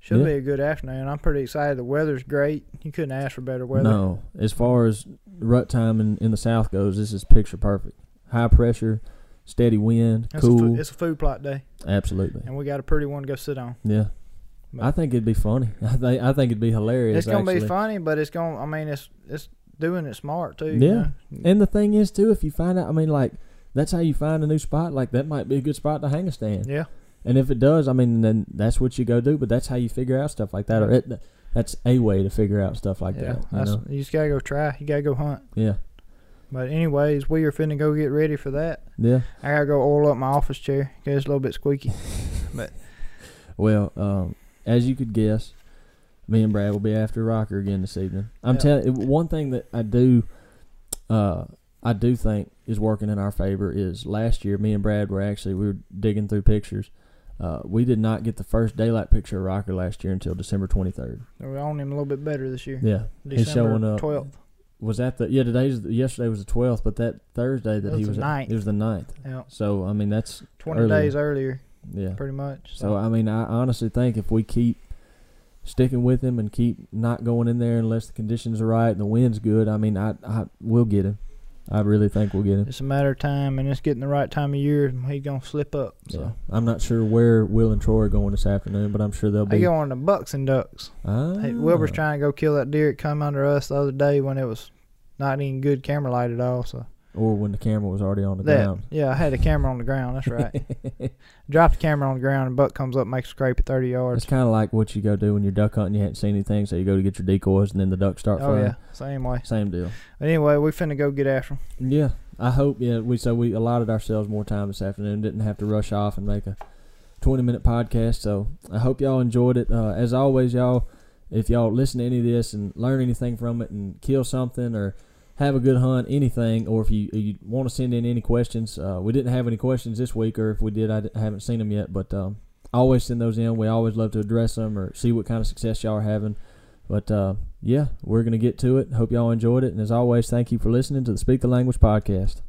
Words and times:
should 0.05 0.19
Yeah. 0.19 0.25
be 0.25 0.33
a 0.33 0.41
good 0.43 0.61
afternoon. 0.61 1.09
I'm 1.09 1.19
pretty 1.19 1.41
excited. 1.41 1.79
The 1.79 1.85
weather's 1.85 2.23
great. 2.23 2.67
You 2.83 2.93
couldn't 2.93 3.13
ask 3.13 3.33
for 3.37 3.41
better 3.41 3.65
weather. 3.65 3.85
No, 3.85 4.23
as 4.39 4.53
far 4.53 4.85
as 4.85 5.07
rut 5.39 5.71
time 5.71 5.99
in, 5.99 6.19
in 6.19 6.31
the 6.31 6.37
south 6.37 6.71
goes, 6.71 6.99
this 6.99 7.15
is 7.15 7.25
picture 7.25 7.57
perfect. 7.57 7.99
High 8.31 8.49
pressure, 8.49 9.01
steady 9.47 9.79
wind, 9.79 10.29
It's, 10.35 10.45
a 10.45 10.47
cool. 10.47 10.59
food, 10.59 10.79
it's 10.79 10.91
a 10.91 10.95
food 10.95 11.19
plot 11.19 11.43
day, 11.43 11.63
Absolutely, 11.87 12.43
and 12.45 12.55
we 12.55 12.67
got 12.67 12.81
a 12.81 12.83
pretty 12.83 13.07
one 13.07 13.23
to 13.23 13.27
go 13.29 13.35
sit 13.35 13.57
on. 13.57 13.77
yeah. 13.83 14.09
But- 14.75 14.85
I 14.85 14.91
think 14.91 15.15
it'd 15.15 15.25
be 15.25 15.33
funny. 15.35 15.69
I 15.83 15.97
think 15.97 16.23
I 16.23 16.33
think 16.35 16.51
it'd 16.51 16.61
be 16.61 16.71
hilarious. 16.73 17.17
It's 17.19 17.27
gonna 17.27 17.39
actually. 17.51 17.61
be 17.61 17.67
funny, 17.67 17.97
but 17.99 18.19
it's 18.19 18.31
gonna. 18.31 18.59
I 18.59 18.67
mean, 18.67 18.89
it's 18.89 19.09
it's 19.29 19.49
doing 19.81 20.05
it 20.05 20.15
smart 20.15 20.59
too. 20.59 20.67
you 20.67 20.87
Yeah. 20.87 20.93
know? 20.95 21.41
And 21.45 21.61
the 21.61 21.67
thing 21.67 21.95
is 21.95 22.11
too, 22.11 22.31
if 22.31 22.45
you 22.45 22.51
find 22.51 22.79
out, 22.79 22.89
I 22.89 22.93
mean, 22.93 23.09
like 23.09 23.33
that's 23.73 23.93
how 23.93 24.01
you 24.01 24.13
find 24.15 24.45
a 24.45 24.47
new 24.47 24.59
spot. 24.59 24.93
Like 24.93 25.13
that 25.13 25.27
might 25.29 25.49
be 25.49 25.57
a 25.57 25.61
good 25.63 25.77
spot 25.77 26.03
to 26.03 26.09
hang 26.11 26.29
a 26.29 26.33
stand. 26.33 26.67
Yeah. 26.67 26.85
And 27.25 27.39
if 27.39 27.51
it 27.51 27.59
does, 27.59 27.89
I 27.89 27.93
mean, 27.95 28.21
then 28.21 28.45
that's 28.53 28.81
what 28.81 28.99
you 28.99 29.05
go 29.05 29.21
do. 29.21 29.39
But 29.39 29.49
that's 29.49 29.69
how 29.69 29.77
you 29.77 29.89
figure 29.89 30.21
out 30.21 30.31
stuff 30.31 30.53
like 30.53 30.67
that, 30.67 30.83
or 30.83 30.91
it, 30.93 31.11
that's 31.55 31.75
a 31.87 31.99
way 31.99 32.23
to 32.23 32.31
figure 32.31 32.61
out 32.61 32.77
stuff 32.77 33.01
like 33.01 33.17
yeah. 33.17 33.37
that. 33.51 33.67
You 33.67 33.83
you 33.89 33.99
just 34.01 34.13
gotta 34.13 34.29
go 34.29 34.41
try. 34.41 34.77
You 34.79 34.87
gotta 34.87 35.03
go 35.03 35.15
hunt. 35.15 35.43
Yeah, 35.55 35.75
But 36.53 36.69
anyways, 36.69 37.31
we 37.31 37.45
are 37.45 37.53
finna 37.53 37.79
go 37.79 37.95
get 37.95 38.07
ready 38.07 38.37
for 38.37 38.51
that. 38.51 38.83
yeah. 38.99 39.21
I 39.43 39.53
gotta 39.53 39.67
go 39.67 39.81
oil 39.83 40.11
up 40.11 40.17
my 40.19 40.27
office 40.27 40.59
chair. 40.59 40.93
'cause 41.05 41.15
it's 41.15 41.25
a 41.27 41.29
little 41.29 41.41
bit 41.41 41.55
squeaky. 41.55 41.93
But. 42.55 42.71
Well, 43.57 43.93
um, 43.97 44.35
as 44.67 44.87
you 44.89 44.95
could 44.95 45.13
guess, 45.13 45.55
me 46.29 46.43
and 46.43 46.53
Brad 46.53 46.73
will 46.73 46.79
be 46.81 46.95
after 46.95 47.25
Rocker 47.25 47.59
again 47.59 47.81
this 47.81 47.97
evening. 47.97 48.31
I'm 48.43 48.55
Yeah. 48.57 48.61
telling 48.61 49.09
one 49.09 49.29
thing 49.29 49.51
that 49.51 49.67
I 49.73 49.83
do, 49.83 50.23
uh, 51.11 51.45
I 51.83 51.93
do 51.95 52.15
think 52.17 52.51
is 52.67 52.79
working 52.81 53.09
in 53.09 53.19
our 53.19 53.31
favor 53.33 53.73
is 53.73 54.07
last 54.07 54.45
year 54.45 54.57
me 54.59 54.73
and 54.73 54.83
Brad 54.83 55.11
were 55.11 55.21
actually 55.21 55.55
we 55.55 55.67
were 55.67 55.77
digging 55.99 56.29
through 56.29 56.43
pictures. 56.43 56.91
Uh, 57.41 57.61
we 57.65 57.85
did 57.85 57.99
not 57.99 58.23
get 58.23 58.37
the 58.37 58.45
first 58.45 58.77
daylight 58.77 59.11
picture 59.11 59.39
of 59.39 59.45
Rocker 59.45 59.75
last 59.75 60.05
year 60.05 60.13
until 60.13 60.35
December 60.35 60.69
23rd. 60.69 61.23
We're 61.41 61.59
on 61.59 61.81
him 61.81 61.89
a 61.91 61.95
little 61.95 62.07
bit 62.07 62.25
better 62.25 62.49
this 62.49 62.67
year. 62.67 62.79
Yeah, 62.83 63.05
he's 63.29 63.47
December 63.47 63.71
showing 63.71 63.85
up. 63.85 64.01
12th. 64.01 64.33
Was 64.81 64.99
that 64.99 65.19
the 65.19 65.31
yeah? 65.31 65.43
Today's 65.45 65.81
yesterday 65.81 66.29
was 66.29 66.45
the 66.45 66.51
12th, 66.53 66.83
but 66.85 66.97
that 66.97 67.21
Thursday 67.33 67.81
that 67.81 67.91
was 67.91 67.99
he 67.99 68.05
the 68.05 68.11
was 68.11 68.19
at, 68.19 68.23
ninth. 68.23 68.51
it 68.51 68.55
was 68.55 68.65
the 68.65 68.73
9th. 68.73 69.09
Yeah. 69.25 69.43
So 69.49 69.85
I 69.85 69.93
mean 69.93 70.11
that's 70.11 70.43
20 70.59 70.81
Earlier. 70.81 71.01
days 71.01 71.17
earlier, 71.17 71.61
yeah. 71.93 72.15
pretty 72.15 72.35
much. 72.35 72.73
So 72.79 72.95
I 72.95 73.09
mean, 73.09 73.29
I 73.29 73.45
honestly 73.45 73.89
think 73.89 74.17
if 74.17 74.31
we 74.31 74.43
keep 74.43 74.79
sticking 75.63 76.03
with 76.05 76.23
him 76.23 76.39
and 76.39 76.53
keep 76.53 76.77
not 76.93 77.25
going 77.25 77.49
in 77.49 77.59
there 77.59 77.79
unless 77.79 78.07
the 78.07 78.13
conditions 78.13 78.61
are 78.61 78.67
right 78.67 78.91
and 78.91 79.01
the 79.01 79.07
wind's 79.07 79.39
good, 79.39 79.69
I 79.69 79.77
mean, 79.79 79.97
I, 79.97 80.15
I 80.27 80.45
we'll 80.61 80.85
get 80.85 81.05
him. 81.07 81.19
I 81.71 81.81
really 81.81 82.09
think 82.11 82.35
we'll 82.35 82.43
get 82.43 82.59
him. 82.59 82.67
it's 82.69 82.81
a 82.81 82.85
matter 82.85 83.11
of 83.13 83.19
time, 83.19 83.59
and 83.59 83.69
it's 83.69 83.81
getting 83.81 84.01
the 84.01 84.07
right 84.09 84.31
time 84.31 84.53
of 84.53 84.61
year. 84.61 84.93
He's 85.09 85.23
gonna 85.23 85.43
slip 85.43 85.75
up. 85.75 85.97
So 86.11 86.21
Yeah. 86.21 86.31
I'm 86.51 86.65
not 86.67 86.83
sure 86.83 87.03
where 87.05 87.45
Will 87.47 87.73
and 87.73 87.81
Troy 87.81 88.01
are 88.01 88.09
going 88.09 88.33
this 88.33 88.45
afternoon, 88.47 88.93
but 88.93 89.01
I'm 89.01 89.13
sure 89.13 89.31
they'll 89.31 89.47
they 89.47 89.57
be. 89.57 89.63
go 89.63 89.73
on 89.75 89.89
the 89.89 89.97
bucks 89.97 90.35
and 90.35 90.47
ducks. 90.47 90.91
Ah. 91.07 91.39
Hey, 91.39 91.53
Wilbur's 91.55 91.91
trying 91.91 92.21
to 92.21 92.27
go 92.27 92.33
kill 92.33 92.55
that 92.57 92.71
deer. 92.71 92.91
It 92.91 92.97
come 92.99 93.23
under 93.23 93.45
us 93.47 93.69
the 93.69 93.77
other 93.77 93.93
day 93.93 94.21
when 94.21 94.37
it 94.37 94.45
was 94.45 94.71
not 95.19 95.41
even 95.41 95.61
good 95.63 95.83
camera 95.83 96.13
light 96.13 96.31
at 96.31 96.41
all. 96.41 96.65
So 96.65 96.85
Or 97.17 97.37
when 97.37 97.53
the 97.53 97.59
camera 97.59 97.89
was 97.89 98.03
already 98.03 98.25
on 98.25 98.39
the 98.39 98.43
that 98.45 98.65
ground. 98.65 98.83
yeah, 98.91 99.09
I 99.11 99.15
had 99.15 99.33
the 99.33 99.39
camera 99.39 99.71
on 99.71 99.79
the 99.79 99.85
ground. 99.85 100.17
That's 100.17 100.27
right. 100.27 100.65
Drop 101.51 101.73
the 101.73 101.77
camera 101.79 102.09
on 102.09 102.15
the 102.15 102.21
ground, 102.21 102.49
and 102.49 102.57
buck 102.57 102.75
comes 102.75 102.97
up, 102.97 103.07
makes 103.07 103.29
a 103.29 103.31
scrape 103.31 103.59
at 103.61 103.67
30 103.67 103.89
yards. 103.91 104.23
It's 104.25 104.29
kind 104.31 104.43
of 104.43 104.49
like 104.49 104.73
what 104.73 104.97
you 104.97 105.03
go 105.03 105.15
do 105.15 105.35
when 105.35 105.43
you're 105.45 105.53
duck 105.53 105.77
hunting. 105.77 105.95
You 105.95 106.01
hadn't 106.01 106.17
seen 106.17 106.31
anything, 106.31 106.67
so 106.67 106.75
you 106.75 106.85
go 106.85 106.97
to 106.97 107.03
get 107.03 107.19
your 107.19 107.27
decoys, 107.27 107.71
and 107.71 107.81
then 107.81 107.91
the 107.91 107.97
ducks 107.97 108.21
start 108.21 108.41
Oh 108.43 108.47
flying. 108.47 108.65
yeah, 108.65 108.75
same 108.93 109.23
way. 109.23 109.41
Same 109.45 109.71
deal. 109.71 109.91
But 110.19 110.27
anyway, 110.29 110.57
we 110.57 110.71
finna 110.73 110.97
go 110.99 111.11
get 111.13 111.27
after 111.29 111.55
'em. 111.55 111.61
Yeah, 111.91 112.09
I 112.39 112.51
hope. 112.51 112.79
Yeah, 112.81 112.99
we 112.99 113.17
so 113.17 113.33
we 113.35 113.53
allotted 113.53 113.89
ourselves 113.91 114.29
more 114.29 114.45
time 114.45 114.67
this 114.69 114.83
afternoon. 114.83 115.21
Didn't 115.21 115.41
have 115.41 115.59
to 115.59 115.67
rush 115.67 115.93
off 115.93 116.19
and 116.19 116.27
make 116.27 116.49
a 116.49 116.57
twenty 117.21 117.45
minute 117.45 117.63
podcast. 117.63 118.17
So 118.17 118.49
I 118.73 118.79
hope 118.79 119.01
y'all 119.01 119.21
enjoyed 119.21 119.57
it. 119.57 119.71
Uh, 119.71 119.91
as 119.93 120.13
always, 120.13 120.53
y'all, 120.55 120.89
if 121.31 121.49
y'all 121.49 121.71
listen 121.73 122.01
to 122.01 122.07
any 122.07 122.19
of 122.19 122.25
this 122.25 122.53
and 122.55 122.73
learn 122.75 123.01
anything 123.01 123.37
from 123.37 123.63
it 123.63 123.71
and 123.71 124.01
kill 124.01 124.25
something 124.25 124.75
or 124.75 124.97
have 125.37 125.55
a 125.55 125.61
good 125.61 125.77
hunt, 125.79 126.07
anything, 126.11 126.69
or 126.69 126.83
if 126.83 126.91
you 126.91 127.09
you 127.13 127.37
want 127.43 127.69
to 127.69 127.75
send 127.75 127.93
in 127.93 128.07
any 128.07 128.21
questions, 128.21 128.79
uh, 128.79 128.99
we 129.01 129.13
didn't 129.13 129.33
have 129.33 129.47
any 129.47 129.57
questions 129.57 129.99
this 129.99 130.15
week, 130.15 130.39
or 130.39 130.51
if 130.51 130.61
we 130.61 130.71
did, 130.71 130.91
I 130.91 131.03
haven't 131.19 131.41
seen 131.41 131.59
them 131.59 131.73
yet. 131.73 131.93
But 131.93 132.15
um, 132.15 132.37
always 132.73 133.05
send 133.05 133.21
those 133.21 133.39
in. 133.39 133.57
We 133.57 133.67
always 133.67 133.97
love 133.97 134.13
to 134.13 134.21
address 134.21 134.55
them 134.55 134.79
or 134.79 134.95
see 134.95 135.13
what 135.13 135.27
kind 135.27 135.41
of 135.41 135.47
success 135.47 135.83
y'all 135.83 135.97
are 135.97 136.03
having. 136.03 136.37
But 136.89 137.11
uh, 137.11 137.35
yeah, 137.63 137.87
we're 138.03 138.23
gonna 138.23 138.39
get 138.39 138.59
to 138.61 138.79
it. 138.79 138.93
Hope 138.93 139.11
y'all 139.11 139.31
enjoyed 139.31 139.65
it, 139.65 139.73
and 139.73 139.81
as 139.81 139.91
always, 139.91 140.29
thank 140.29 140.53
you 140.53 140.59
for 140.59 140.71
listening 140.71 141.05
to 141.05 141.13
the 141.13 141.19
Speak 141.19 141.41
the 141.41 141.49
Language 141.49 141.81
podcast. 141.81 142.41